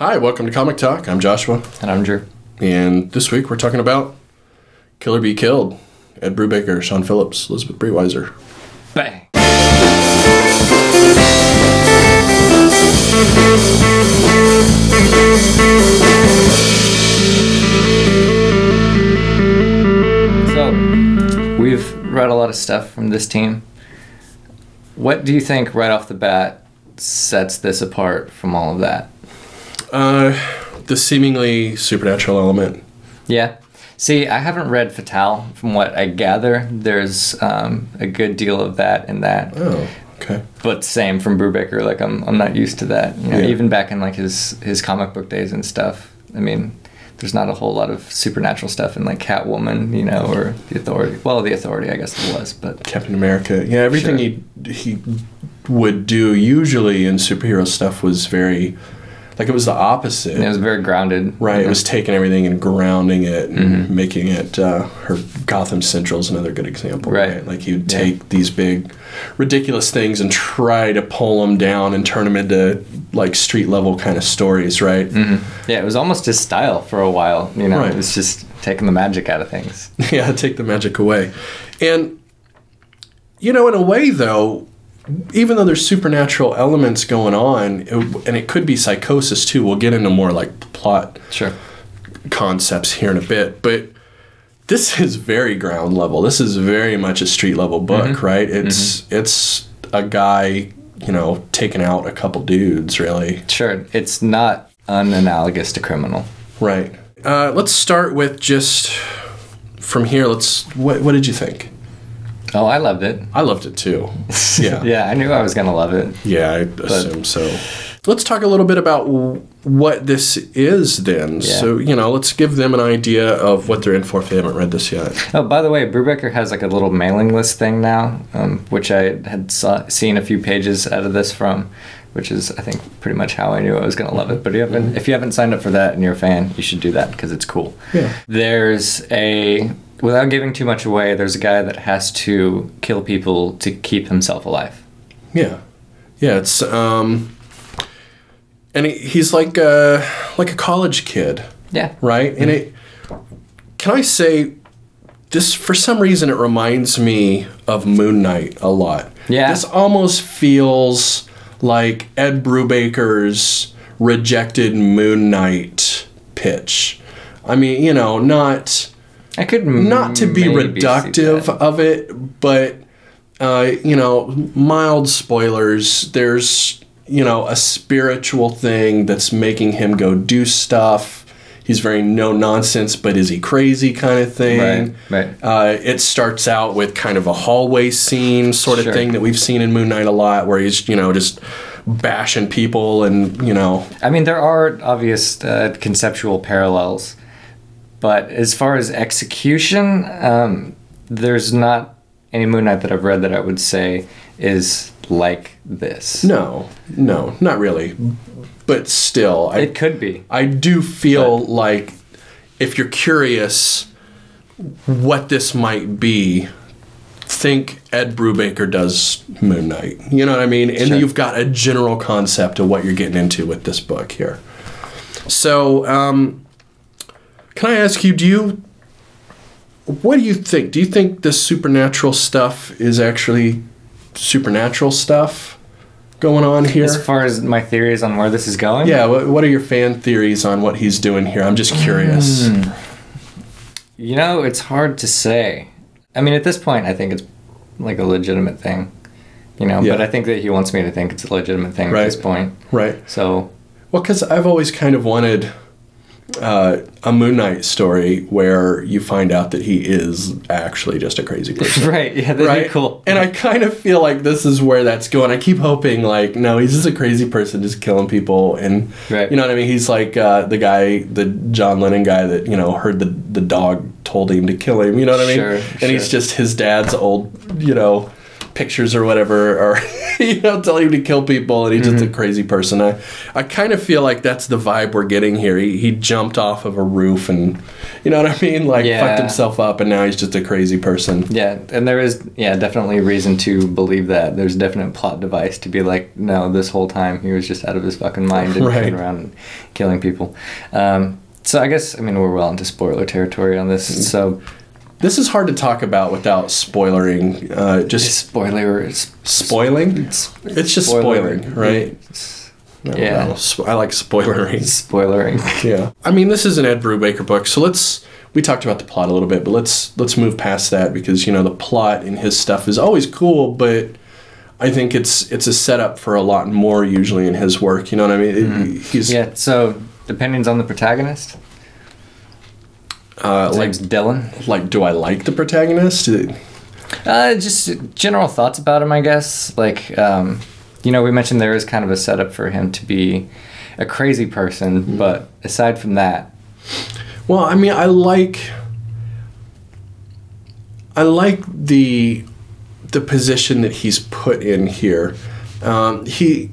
Hi, 0.00 0.16
welcome 0.16 0.46
to 0.46 0.52
Comic 0.52 0.78
Talk. 0.78 1.08
I'm 1.08 1.20
Joshua, 1.20 1.62
And 1.82 1.90
I'm 1.90 2.02
Drew. 2.02 2.24
and 2.58 3.10
this 3.12 3.30
week 3.30 3.50
we're 3.50 3.56
talking 3.56 3.80
about 3.80 4.16
Kill 4.98 5.14
or 5.14 5.20
Be 5.20 5.34
Killed. 5.34 5.78
Ed 6.22 6.34
Brubaker, 6.36 6.82
Sean 6.82 7.02
Phillips, 7.02 7.48
Elizabeth 7.50 7.76
Breitweiser. 7.78 8.32
Bang. 8.94 9.26
So, 20.54 20.72
we've 21.60 21.94
read 22.12 22.28
a 22.28 22.34
lot 22.34 22.48
of 22.48 22.56
stuff 22.56 22.90
from 22.90 23.08
this 23.08 23.26
team. 23.28 23.62
What 24.96 25.24
do 25.24 25.32
you 25.32 25.40
think 25.40 25.74
right 25.74 25.90
off 25.90 26.08
the 26.08 26.14
bat 26.14 26.66
sets 26.96 27.56
this 27.58 27.80
apart 27.80 28.30
from 28.30 28.54
all 28.54 28.74
of 28.74 28.80
that? 28.80 29.09
Uh, 29.92 30.36
the 30.86 30.96
seemingly 30.96 31.76
supernatural 31.76 32.38
element. 32.38 32.82
Yeah. 33.26 33.56
See, 33.96 34.26
I 34.26 34.38
haven't 34.38 34.68
read 34.70 34.92
Fatale. 34.92 35.46
From 35.54 35.74
what 35.74 35.96
I 35.96 36.06
gather, 36.08 36.66
there's 36.70 37.40
um, 37.42 37.88
a 37.98 38.06
good 38.06 38.36
deal 38.36 38.60
of 38.60 38.76
that 38.76 39.08
in 39.08 39.20
that. 39.20 39.52
Oh, 39.56 39.86
okay. 40.16 40.42
But 40.62 40.84
same 40.84 41.20
from 41.20 41.38
Brubaker. 41.38 41.82
Like 41.82 42.00
I'm, 42.00 42.24
I'm 42.24 42.38
not 42.38 42.56
used 42.56 42.78
to 42.80 42.86
that. 42.86 43.16
You 43.18 43.28
know, 43.30 43.38
Yeah. 43.38 43.46
even 43.46 43.68
back 43.68 43.90
in 43.92 44.00
like 44.00 44.14
his 44.14 44.52
his 44.62 44.80
comic 44.80 45.12
book 45.12 45.28
days 45.28 45.52
and 45.52 45.64
stuff. 45.64 46.10
I 46.34 46.40
mean, 46.40 46.72
there's 47.18 47.34
not 47.34 47.48
a 47.50 47.54
whole 47.54 47.74
lot 47.74 47.90
of 47.90 48.10
supernatural 48.10 48.70
stuff 48.70 48.96
in 48.96 49.04
like 49.04 49.18
Catwoman, 49.18 49.94
you 49.96 50.04
know, 50.06 50.24
or 50.32 50.54
the 50.70 50.78
Authority. 50.78 51.18
Well, 51.22 51.42
the 51.42 51.52
Authority, 51.52 51.90
I 51.90 51.96
guess 51.96 52.16
it 52.28 52.34
was, 52.38 52.54
but 52.54 52.82
Captain 52.84 53.14
America. 53.14 53.64
Yeah, 53.66 53.80
everything 53.80 54.16
Sure. 54.16 54.72
he 54.72 54.72
he 54.72 54.98
would 55.68 56.06
do 56.06 56.34
usually 56.34 57.04
in 57.04 57.16
superhero 57.16 57.66
stuff 57.66 58.02
was 58.02 58.26
very 58.26 58.78
like 59.40 59.48
it 59.48 59.52
was 59.52 59.64
the 59.64 59.72
opposite. 59.72 60.36
it 60.38 60.46
was 60.46 60.58
very 60.58 60.82
grounded. 60.82 61.32
Right, 61.40 61.64
it 61.64 61.68
was 61.68 61.82
taking 61.82 62.14
everything 62.14 62.46
and 62.46 62.60
grounding 62.60 63.22
it 63.24 63.48
and 63.48 63.58
Mm-hmm. 63.86 63.94
making 63.94 64.28
it. 64.28 64.58
Uh, 64.58 64.82
her 65.06 65.16
Gotham 65.46 65.80
Central 65.80 66.20
is 66.20 66.28
another 66.28 66.52
good 66.52 66.66
example, 66.66 67.10
right? 67.10 67.36
Right. 67.36 67.46
Like 67.46 67.60
he 67.60 67.72
would 67.72 67.90
Yeah. 67.90 67.98
take 68.00 68.28
these 68.28 68.50
big, 68.50 68.92
ridiculous 69.38 69.90
things 69.90 70.20
and 70.20 70.30
try 70.30 70.92
to 70.92 71.00
pull 71.00 71.40
them 71.40 71.56
down 71.56 71.94
and 71.94 72.04
turn 72.04 72.24
them 72.24 72.36
into 72.36 72.84
like 73.14 73.34
street 73.34 73.68
level 73.68 73.96
kind 73.98 74.16
of 74.18 74.24
stories, 74.24 74.82
right? 74.82 75.08
Mhm. 75.08 75.40
Yeah, 75.66 75.78
it 75.78 75.84
was 75.84 75.96
almost 75.96 76.26
his 76.26 76.38
style 76.38 76.82
for 76.82 77.00
a 77.00 77.10
while. 77.10 77.50
You 77.56 77.66
know, 77.68 77.78
Right. 77.78 77.92
it 77.92 77.96
was 77.96 78.14
just 78.14 78.44
taking 78.62 78.84
the 78.84 78.92
magic 78.92 79.28
out 79.30 79.40
of 79.40 79.48
things. 79.48 79.90
yeah, 80.12 80.30
take 80.32 80.58
the 80.58 80.62
magic 80.64 80.98
away, 80.98 81.30
and 81.80 82.18
you 83.38 83.52
know, 83.54 83.66
in 83.68 83.74
a 83.74 83.80
way, 83.82 84.10
though. 84.10 84.66
Even 85.32 85.56
though 85.56 85.64
there's 85.64 85.86
supernatural 85.86 86.54
elements 86.54 87.04
going 87.04 87.34
on, 87.34 87.80
it, 87.82 87.92
and 88.28 88.36
it 88.36 88.46
could 88.48 88.66
be 88.66 88.76
psychosis 88.76 89.44
too. 89.44 89.64
We'll 89.64 89.76
get 89.76 89.92
into 89.92 90.10
more 90.10 90.32
like 90.32 90.58
plot 90.72 91.18
Sure. 91.30 91.52
concepts 92.30 92.92
here 92.92 93.10
in 93.10 93.16
a 93.16 93.22
bit, 93.22 93.62
but 93.62 93.88
this 94.68 95.00
is 95.00 95.16
very 95.16 95.56
ground 95.56 95.96
level. 95.96 96.22
This 96.22 96.40
is 96.40 96.56
very 96.56 96.96
much 96.96 97.20
a 97.22 97.26
street 97.26 97.54
level 97.56 97.80
book, 97.80 98.22
right? 98.22 98.48
It's 98.48 99.10
it's 99.10 99.68
a 99.92 100.02
guy, 100.04 100.72
you 101.04 101.12
know, 101.12 101.42
taking 101.50 101.82
out 101.82 102.06
a 102.06 102.12
couple 102.12 102.42
dudes, 102.42 103.00
really. 103.00 103.42
Sure. 103.48 103.84
It's 103.92 104.22
not 104.22 104.70
unanalogous 104.86 105.72
to 105.72 105.80
criminal. 105.80 106.24
Right. 106.60 106.94
Uh, 107.24 107.52
let's 107.54 107.72
start 107.72 108.14
with 108.14 108.38
just 108.38 108.90
from 109.80 110.04
here. 110.04 110.26
Let's. 110.26 110.64
What, 110.76 111.02
what 111.02 111.12
did 111.12 111.26
you 111.26 111.32
think? 111.32 111.70
Oh, 112.54 112.66
I 112.66 112.78
loved 112.78 113.02
it. 113.02 113.22
I 113.32 113.42
loved 113.42 113.66
it 113.66 113.76
too. 113.76 114.08
Yeah. 114.58 114.82
yeah, 114.82 115.08
I 115.08 115.14
knew 115.14 115.30
I 115.32 115.40
was 115.42 115.54
gonna 115.54 115.74
love 115.74 115.94
it. 115.94 116.14
Yeah, 116.24 116.50
I 116.50 116.58
assume 116.84 117.24
so. 117.24 117.56
Let's 118.06 118.24
talk 118.24 118.42
a 118.42 118.46
little 118.46 118.66
bit 118.66 118.76
about 118.76 119.06
what 119.64 120.06
this 120.06 120.36
is 120.54 121.04
then. 121.04 121.34
Yeah. 121.40 121.60
So, 121.60 121.78
you 121.78 121.94
know, 121.96 122.10
let's 122.10 122.32
give 122.32 122.56
them 122.56 122.74
an 122.74 122.80
idea 122.80 123.34
of 123.36 123.68
what 123.68 123.82
they're 123.82 123.94
in 123.94 124.04
for 124.04 124.20
if 124.20 124.28
they 124.28 124.36
haven't 124.36 124.54
read 124.56 124.70
this 124.70 124.90
yet. 124.92 125.12
Oh, 125.34 125.42
by 125.42 125.62
the 125.62 125.70
way, 125.70 125.86
Brubaker 125.90 126.32
has 126.32 126.50
like 126.50 126.62
a 126.62 126.66
little 126.66 126.90
mailing 126.90 127.32
list 127.32 127.58
thing 127.58 127.80
now, 127.80 128.20
um, 128.34 128.58
which 128.70 128.90
I 128.90 129.16
had 129.28 129.50
saw, 129.50 129.86
seen 129.88 130.16
a 130.18 130.22
few 130.22 130.38
pages 130.40 130.86
out 130.86 131.04
of 131.04 131.12
this 131.14 131.32
from, 131.32 131.70
which 132.12 132.30
is 132.30 132.50
I 132.52 132.62
think 132.62 132.80
pretty 133.00 133.16
much 133.16 133.34
how 133.34 133.52
I 133.52 133.60
knew 133.60 133.76
I 133.76 133.84
was 133.84 133.94
gonna 133.96 134.14
love 134.14 134.30
it. 134.30 134.42
But 134.42 134.52
you 134.54 134.60
haven't, 134.60 134.96
if 134.96 135.06
you 135.08 135.14
haven't 135.14 135.32
signed 135.32 135.54
up 135.54 135.62
for 135.62 135.70
that 135.70 135.94
and 135.94 136.02
you're 136.02 136.12
a 136.14 136.16
fan, 136.16 136.52
you 136.56 136.62
should 136.62 136.80
do 136.80 136.90
that 136.92 137.10
because 137.12 137.32
it's 137.32 137.44
cool. 137.44 137.74
Yeah. 137.94 138.12
There's 138.26 139.06
a 139.10 139.70
without 140.02 140.30
giving 140.30 140.52
too 140.52 140.64
much 140.64 140.84
away. 140.84 141.14
There's 141.14 141.36
a 141.36 141.38
guy 141.38 141.62
that 141.62 141.76
has 141.76 142.10
to 142.12 142.70
kill 142.80 143.02
people 143.02 143.54
to 143.58 143.70
keep 143.70 144.08
himself 144.08 144.46
alive. 144.46 144.82
Yeah, 145.34 145.60
yeah. 146.18 146.38
It's 146.38 146.62
um, 146.62 147.36
and 148.74 148.86
he, 148.86 148.92
he's 148.98 149.32
like 149.32 149.56
a 149.56 150.04
like 150.38 150.52
a 150.52 150.56
college 150.56 151.04
kid, 151.04 151.44
Yeah. 151.70 151.94
right? 152.00 152.34
And 152.36 152.50
it 152.50 152.74
can 153.78 153.92
I 153.92 154.00
say 154.02 154.54
this 155.30 155.54
for 155.54 155.74
some 155.74 156.00
reason 156.00 156.28
it 156.28 156.34
reminds 156.36 156.98
me 156.98 157.46
of 157.68 157.86
Moon 157.86 158.20
Knight 158.22 158.60
a 158.60 158.68
lot. 158.68 159.12
Yeah. 159.28 159.50
this 159.52 159.64
almost 159.64 160.22
feels 160.22 161.28
like 161.62 162.08
Ed 162.16 162.42
Brubaker's 162.42 163.74
rejected 163.98 164.74
Moon 164.74 165.30
Knight 165.30 166.06
pitch. 166.34 167.00
I 167.44 167.56
mean, 167.56 167.82
you 167.82 167.94
know, 167.94 168.18
not 168.18 168.92
I 169.38 169.44
could 169.44 169.66
not 169.66 170.16
to 170.16 170.32
be 170.32 170.44
reductive 170.44 171.48
of 171.48 171.80
it, 171.80 172.40
but 172.40 172.76
uh, 173.40 173.72
you 173.84 173.96
know, 173.96 174.26
mild 174.54 175.08
spoilers. 175.08 176.12
There's 176.12 176.80
you 177.06 177.24
know 177.24 177.46
a 177.46 177.56
spiritual 177.56 178.50
thing 178.50 179.06
that's 179.06 179.32
making 179.32 179.72
him 179.72 179.96
go 179.96 180.14
do 180.14 180.44
stuff. 180.44 181.19
He's 181.70 181.78
very 181.78 182.02
no 182.02 182.32
nonsense, 182.32 182.96
but 182.96 183.16
is 183.16 183.28
he 183.28 183.38
crazy 183.38 183.92
kind 183.92 184.18
of 184.18 184.34
thing. 184.34 184.96
Right, 185.08 185.26
right. 185.28 185.36
Uh, 185.40 185.78
it 185.80 186.00
starts 186.00 186.48
out 186.48 186.74
with 186.74 186.96
kind 186.96 187.16
of 187.16 187.28
a 187.28 187.32
hallway 187.32 187.92
scene 187.92 188.52
sort 188.52 188.80
of 188.80 188.86
Sure. 188.86 188.92
thing 188.92 189.12
that 189.12 189.20
we've 189.20 189.38
seen 189.38 189.62
in 189.62 189.72
Moon 189.72 189.88
Knight 189.88 190.06
a 190.06 190.10
lot, 190.10 190.48
where 190.48 190.58
he's 190.58 190.88
you 190.88 190.96
know 190.96 191.12
just 191.12 191.38
bashing 191.86 192.48
people 192.48 193.04
and 193.04 193.40
you 193.46 193.54
know 193.54 193.86
I 194.02 194.10
mean, 194.10 194.24
there 194.24 194.40
are 194.40 194.80
obvious 194.82 195.44
uh, 195.44 195.76
conceptual 195.80 196.40
parallels, 196.40 197.14
but 198.00 198.28
as 198.30 198.52
far 198.52 198.74
as 198.74 198.90
execution, 198.90 200.06
um, 200.20 200.74
there's 201.06 201.52
not 201.54 201.94
any 202.32 202.46
Moon 202.46 202.64
Knight 202.64 202.80
that 202.80 202.90
I've 202.90 203.04
read 203.04 203.22
that 203.22 203.32
I 203.32 203.38
would 203.38 203.60
say 203.60 204.08
is 204.40 204.90
like 205.08 205.52
this. 205.64 206.24
no, 206.24 206.68
no, 206.96 207.36
not 207.40 207.60
really. 207.60 207.96
But 208.70 208.86
still, 208.86 209.50
I, 209.50 209.60
It 209.62 209.74
could 209.74 209.98
be. 209.98 210.22
I 210.30 210.44
do 210.44 210.80
feel 210.80 211.38
like 211.44 211.92
if 212.60 212.78
you're 212.78 212.86
curious 212.86 213.90
what 214.86 215.28
this 215.28 215.56
might 215.56 215.98
be, 215.98 216.48
think 217.22 217.80
Ed 217.92 218.14
Brubaker 218.14 218.70
does 218.70 219.24
Moon 219.42 219.66
Knight. 219.66 219.98
You 220.12 220.24
know 220.24 220.30
what 220.30 220.40
I 220.40 220.46
mean? 220.46 220.70
And 220.70 220.86
Sure. 220.86 220.96
you've 220.96 221.14
got 221.16 221.36
a 221.36 221.44
general 221.44 221.96
concept 221.96 222.60
of 222.60 222.68
what 222.68 222.84
you're 222.84 222.94
getting 222.94 223.16
into 223.16 223.44
with 223.44 223.64
this 223.64 223.80
book 223.80 224.12
here. 224.12 224.38
So, 225.26 225.84
um, 225.86 226.46
can 227.56 227.70
I 227.70 227.74
ask 227.74 228.04
you, 228.04 228.12
do 228.12 228.24
you, 228.24 228.62
what 229.86 230.16
do 230.18 230.22
you 230.22 230.34
think? 230.34 230.70
Do 230.70 230.78
you 230.78 230.86
think 230.86 231.22
this 231.22 231.42
supernatural 231.42 232.12
stuff 232.12 232.80
is 232.80 233.00
actually 233.00 233.64
supernatural 234.14 234.92
stuff 234.92 235.58
going 236.20 236.44
on 236.44 236.64
here? 236.64 236.84
As 236.84 237.02
far 237.04 237.24
as 237.24 237.40
my 237.42 237.60
theories 237.60 238.02
on 238.02 238.16
where 238.16 238.30
this 238.30 238.46
is 238.46 238.56
going, 238.56 238.86
Yeah, 238.88 239.06
what, 239.06 239.26
what 239.26 239.42
are 239.44 239.48
your 239.48 239.60
fan 239.60 240.00
theories 240.00 240.44
on 240.44 240.62
what 240.62 240.76
he's 240.76 240.98
doing 240.98 241.26
here? 241.26 241.42
I'm 241.42 241.56
just 241.56 241.72
curious. 241.74 242.42
Mm. 242.48 242.76
you 243.96 244.16
know, 244.16 244.42
it's 244.42 244.60
hard 244.60 244.98
to 244.98 245.06
say. 245.06 245.68
I 246.14 246.20
mean, 246.20 246.34
at 246.34 246.44
this 246.44 246.58
point, 246.58 246.86
I 246.86 246.94
think 246.94 247.12
it's 247.12 247.22
like 247.78 247.98
a 247.98 248.04
legitimate 248.04 248.58
thing, 248.60 248.90
you 249.58 249.66
know. 249.66 249.80
Yeah. 249.80 249.92
But 249.92 250.00
I 250.02 250.06
think 250.06 250.26
that 250.26 250.40
he 250.42 250.50
wants 250.50 250.72
me 250.74 250.82
to 250.82 250.90
think 250.90 251.12
it's 251.12 251.24
a 251.24 251.32
legitimate 251.32 251.74
thing 251.74 251.90
Right. 251.90 252.02
at 252.02 252.04
this 252.04 252.16
point. 252.16 252.54
Right. 252.72 253.08
So 253.08 253.50
Well, 253.90 254.02
because 254.02 254.22
I've 254.22 254.46
always 254.46 254.70
kind 254.70 254.94
of 254.94 255.04
wanted 255.04 255.52
uh, 256.38 256.78
a 257.02 257.12
Moon 257.12 257.36
Knight 257.36 257.64
story 257.64 258.24
where 258.26 258.82
you 258.82 259.00
find 259.00 259.32
out 259.32 259.50
that 259.52 259.62
he 259.62 259.84
is 259.86 260.34
actually 260.48 260.98
just 260.98 261.18
a 261.18 261.22
crazy 261.22 261.54
person. 261.54 261.88
right, 261.88 262.14
yeah, 262.14 262.32
that'd 262.32 262.46
right? 262.46 262.62
be 262.64 262.68
cool. 262.68 263.02
And 263.06 263.18
I 263.18 263.28
kind 263.28 263.62
of 263.62 263.76
feel 263.76 264.00
like 264.02 264.22
this 264.22 264.44
is 264.46 264.60
where 264.62 264.84
that's 264.84 265.08
going. 265.08 265.30
I 265.30 265.36
keep 265.36 265.58
hoping, 265.58 266.02
like, 266.02 266.36
no, 266.36 266.58
he's 266.58 266.72
just 266.72 266.86
a 266.86 266.92
crazy 266.92 267.28
person, 267.28 267.62
just 267.62 267.80
killing 267.80 268.08
people, 268.08 268.56
and 268.56 268.92
Right. 269.08 269.30
you 269.30 269.36
know 269.36 269.42
what 269.42 269.50
I 269.50 269.54
mean. 269.54 269.66
He's 269.66 269.88
like 269.88 270.16
uh, 270.16 270.46
the 270.46 270.58
guy, 270.58 271.00
the 271.04 271.24
John 271.26 271.80
Lennon 271.80 272.02
guy 272.02 272.26
that 272.26 272.46
you 272.46 272.56
know 272.56 272.72
heard 272.72 272.98
the 272.98 273.06
the 273.06 273.40
dog 273.40 273.88
told 274.04 274.30
him 274.30 274.46
to 274.46 274.54
kill 274.56 274.80
him. 274.82 274.98
You 274.98 275.06
know 275.06 275.12
what 275.12 275.24
I 275.24 275.26
mean? 275.28 275.36
Sure, 275.36 275.52
and 275.54 275.90
he's 275.90 276.08
just 276.08 276.32
his 276.32 276.54
dad's 276.54 276.94
old, 276.94 277.32
you 277.62 277.74
know, 277.74 278.10
pictures 278.54 278.94
or 278.94 279.04
whatever, 279.04 279.58
or 279.58 279.78
you 280.34 280.40
know, 280.40 280.60
telling 280.62 280.86
him 280.86 280.92
to 280.92 281.00
kill 281.00 281.22
people, 281.22 281.66
and 281.66 281.74
he's 281.74 281.84
just 281.86 282.02
a 282.02 282.06
Mm-hmm. 282.06 282.14
crazy 282.14 282.42
person. 282.42 282.80
I, 282.80 283.00
I 283.34 283.42
kind 283.42 283.72
of 283.72 283.82
feel 283.82 284.02
like 284.02 284.22
that's 284.22 284.46
the 284.46 284.56
vibe 284.58 284.92
we're 284.92 285.04
getting 285.04 285.36
here. 285.36 285.56
He, 285.58 285.78
he 285.78 285.92
jumped 285.92 286.38
off 286.38 286.64
of 286.64 286.76
a 286.76 286.82
roof, 286.82 287.28
and 287.28 287.60
you 288.04 288.10
know 288.10 288.22
what 288.22 288.30
I 288.30 288.38
mean, 288.46 288.66
like 288.66 288.84
Yeah. 288.84 289.00
fucked 289.06 289.18
himself 289.20 289.58
up, 289.58 289.80
and 289.80 289.88
now 289.90 290.04
he's 290.04 290.16
just 290.16 290.34
a 290.34 290.40
crazy 290.42 290.78
person. 290.78 291.24
Yeah, 291.30 291.58
and 291.70 291.88
there 291.88 291.98
is 291.98 292.22
yeah 292.36 292.56
definitely 292.56 293.00
reason 293.00 293.36
to 293.38 293.66
believe 293.66 294.06
that. 294.08 294.36
There's 294.36 294.56
a 294.56 294.58
definite 294.58 294.94
plot 294.94 295.20
device 295.20 295.58
to 295.58 295.68
be 295.68 295.82
like, 295.82 296.16
no, 296.16 296.50
this 296.52 296.68
whole 296.70 296.88
time 296.88 297.20
he 297.22 297.32
was 297.32 297.48
just 297.48 297.64
out 297.64 297.76
of 297.76 297.82
his 297.82 297.96
fucking 297.96 298.26
mind 298.26 298.56
and 298.56 298.66
Right. 298.70 298.92
around 298.92 299.16
and 299.18 299.36
killing 299.74 300.00
people. 300.00 300.34
Um, 300.72 301.18
so 301.42 301.60
I 301.60 301.68
guess 301.68 301.98
I 301.98 302.02
mean 302.02 302.18
we're 302.18 302.32
well 302.34 302.50
into 302.50 302.64
spoiler 302.64 303.06
territory 303.06 303.58
on 303.58 303.68
this. 303.68 304.10
So 304.10 304.42
This 305.00 305.16
is 305.16 305.28
hard 305.28 305.46
to 305.46 305.54
talk 305.54 305.82
about 305.82 306.12
without 306.12 306.46
spoilering. 306.46 307.50
Uh, 307.56 307.84
just 307.84 308.26
spoiler 308.28 308.82
is 308.82 309.10
spoiling. 309.24 309.96
it's, 310.04 310.34
It's 310.44 310.74
just 310.74 310.88
spoiling, 310.88 311.54
right? 311.54 311.96
Don't 312.84 312.98
Yeah. 312.98 313.34
Sp- 313.40 313.64
I 313.66 313.74
like 313.74 313.90
spoilering. 313.90 314.60
spoilering. 314.60 315.40
Yeah. 315.64 315.92
I 316.04 316.10
mean, 316.10 316.28
this 316.28 316.44
is 316.44 316.58
an 316.58 316.66
Ed 316.66 316.82
Brubaker 316.82 317.26
book, 317.26 317.46
so 317.46 317.60
let's. 317.60 318.04
We 318.32 318.42
talked 318.42 318.64
about 318.64 318.78
the 318.78 318.84
plot 318.84 319.08
a 319.08 319.12
little 319.12 319.28
bit, 319.28 319.42
but 319.42 319.50
let's 319.50 319.96
let's 319.98 320.16
move 320.16 320.36
past 320.38 320.70
that 320.70 320.92
because 320.92 321.26
you 321.26 321.32
know 321.32 321.42
the 321.42 321.50
plot 321.50 322.04
in 322.04 322.16
his 322.18 322.38
stuff 322.38 322.68
is 322.68 322.78
always 322.78 323.04
cool, 323.06 323.52
but 323.52 323.88
I 324.60 324.70
think 324.70 324.94
it's 324.94 325.32
it's 325.32 325.46
a 325.48 325.52
setup 325.52 325.98
for 325.98 326.14
a 326.14 326.22
lot 326.22 326.46
more 326.46 326.84
usually 326.84 327.26
in 327.26 327.34
his 327.34 327.60
work. 327.60 327.90
You 327.90 327.96
know 327.98 328.06
what 328.06 328.12
I 328.16 328.18
mean? 328.18 328.36
It- 328.76 328.82
he's 328.82 329.10
Yeah. 329.12 329.30
So 329.34 329.80
opinions 330.08 330.46
on 330.46 330.58
the 330.58 330.64
protagonist. 330.64 331.36
Uh, 333.18 333.52
like 333.52 333.72
Dylan. 333.72 334.46
like. 334.46 334.70
Do 334.70 334.82
I 334.82 334.92
like 334.92 335.24
the 335.24 335.32
protagonist? 335.32 336.08
Uh, 337.06 337.34
just 337.34 337.94
general 337.94 338.28
thoughts 338.28 338.58
about 338.58 338.82
him, 338.82 338.92
I 338.92 339.00
guess. 339.00 339.56
Like, 339.56 339.96
um, 339.98 340.40
you 340.82 340.90
know, 340.92 341.02
we 341.02 341.10
mentioned 341.10 341.40
there 341.40 341.54
is 341.54 341.64
kind 341.64 341.84
of 341.84 341.90
a 341.90 341.96
setup 341.96 342.32
for 342.32 342.50
him 342.50 342.72
to 342.72 342.84
be 342.84 343.28
a 343.78 343.86
crazy 343.86 344.26
person, 344.26 344.96
but 344.96 345.28
aside 345.44 345.78
from 345.78 345.94
that, 345.94 346.34
Well, 347.28 347.40
I 347.44 347.54
mean, 347.54 347.72
I 347.72 347.86
like 347.86 348.50
I 350.96 351.02
like 351.02 351.40
the 351.46 352.24
the 352.92 353.00
position 353.00 353.60
that 353.60 353.72
he's 353.72 354.00
put 354.00 354.42
in 354.42 354.66
here. 354.66 355.14
Um, 355.62 356.04
he 356.06 356.50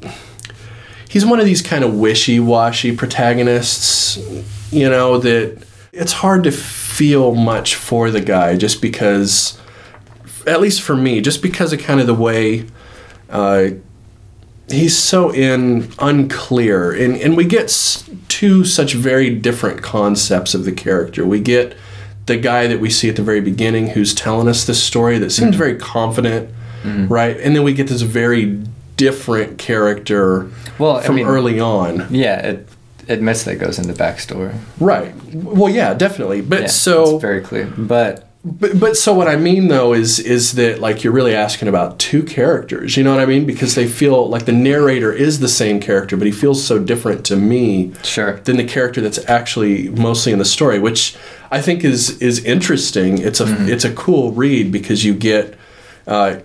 he's 1.09 1.25
one 1.25 1.39
of 1.39 1.45
these 1.45 1.61
kind 1.61 1.83
of 1.83 1.95
wishy-washy 1.95 2.95
protagonists, 2.95 4.17
you 4.71 4.89
know, 4.89 5.17
that 5.17 5.66
it's 5.97 6.13
hard 6.13 6.43
to 6.45 6.51
feel 6.51 7.35
much 7.35 7.75
for 7.75 8.09
the 8.11 8.21
guy 8.21 8.55
just 8.55 8.81
because 8.81 9.59
at 10.45 10.61
least 10.61 10.81
for 10.81 10.95
me, 10.95 11.19
just 11.21 11.41
because 11.41 11.73
of 11.73 11.79
kind 11.79 11.99
of 11.99 12.07
the 12.07 12.13
way 12.13 12.65
uh, 13.29 13.67
he's 14.69 14.97
so 14.97 15.33
in 15.33 15.89
unclear. 15.99 16.91
And 16.93 17.17
and 17.17 17.35
we 17.35 17.45
get 17.45 17.65
s- 17.65 18.09
two 18.27 18.63
such 18.63 18.93
very 18.93 19.29
different 19.33 19.81
concepts 19.81 20.53
of 20.53 20.65
the 20.65 20.71
character. 20.71 21.25
We 21.25 21.39
get 21.39 21.75
the 22.27 22.37
guy 22.37 22.67
that 22.67 22.79
we 22.79 22.89
see 22.89 23.09
at 23.09 23.15
the 23.15 23.21
very 23.23 23.41
beginning 23.41 23.89
who's 23.89 24.13
telling 24.13 24.47
us 24.47 24.65
this 24.65 24.81
story 24.83 25.17
that 25.19 25.31
seems 25.31 25.55
very 25.55 25.75
confident 25.77 26.49
right? 27.09 27.37
And 27.41 27.53
then 27.53 27.63
we 27.63 27.73
get 27.73 27.87
this 27.87 28.01
very 28.01 28.63
different 28.95 29.57
character 29.57 30.49
Well, 30.79 30.97
I 30.97 31.03
from 31.03 31.15
mean- 31.15 31.27
early 31.27 31.59
on. 31.59 32.07
yeah, 32.09 32.39
it 32.39 32.67
admits 33.09 33.43
that 33.43 33.55
goes 33.55 33.79
into 33.79 33.93
backstory. 33.93 34.55
right 34.79 35.13
well 35.33 35.71
yeah 35.73 35.93
definitely 35.93 36.41
but 36.41 36.61
Yeah, 36.61 36.67
so 36.67 37.13
it's 37.15 37.21
very 37.21 37.41
clear. 37.41 37.65
But 37.77 38.23
But, 38.43 38.79
but 38.79 38.95
so 38.95 39.13
what 39.13 39.27
I 39.27 39.35
mean 39.35 39.67
though 39.67 39.93
is 39.93 40.19
is 40.19 40.53
that 40.53 40.79
like 40.79 41.03
you're 41.03 41.13
really 41.13 41.35
asking 41.35 41.67
about 41.67 41.99
two 41.99 42.23
characters, 42.23 42.95
you 42.95 43.03
know 43.03 43.11
what 43.11 43.19
I 43.19 43.25
mean? 43.25 43.45
Because 43.45 43.75
they 43.75 43.87
feel 43.87 44.29
like 44.29 44.45
the 44.45 44.53
narrator 44.53 45.11
is 45.11 45.39
the 45.39 45.49
same 45.49 45.79
character, 45.81 46.15
but 46.17 46.27
he 46.27 46.31
feels 46.31 46.63
so 46.63 46.79
different 46.79 47.25
to 47.25 47.35
me 47.35 47.91
sure, 48.03 48.33
than 48.45 48.55
the 48.57 48.63
character 48.63 49.01
that's 49.01 49.19
actually 49.27 49.89
mostly 49.89 50.31
in 50.31 50.39
the 50.39 50.45
story, 50.45 50.79
which 50.79 51.15
I 51.51 51.61
think 51.61 51.83
is 51.83 52.21
is 52.21 52.43
interesting. 52.45 53.17
It's 53.17 53.41
a 53.41 53.45
Mm-hmm. 53.45 53.69
it's 53.73 53.85
a 53.85 53.93
cool 53.93 54.31
read 54.31 54.71
because 54.71 55.03
you 55.03 55.13
get 55.13 55.55
uh, 56.05 56.39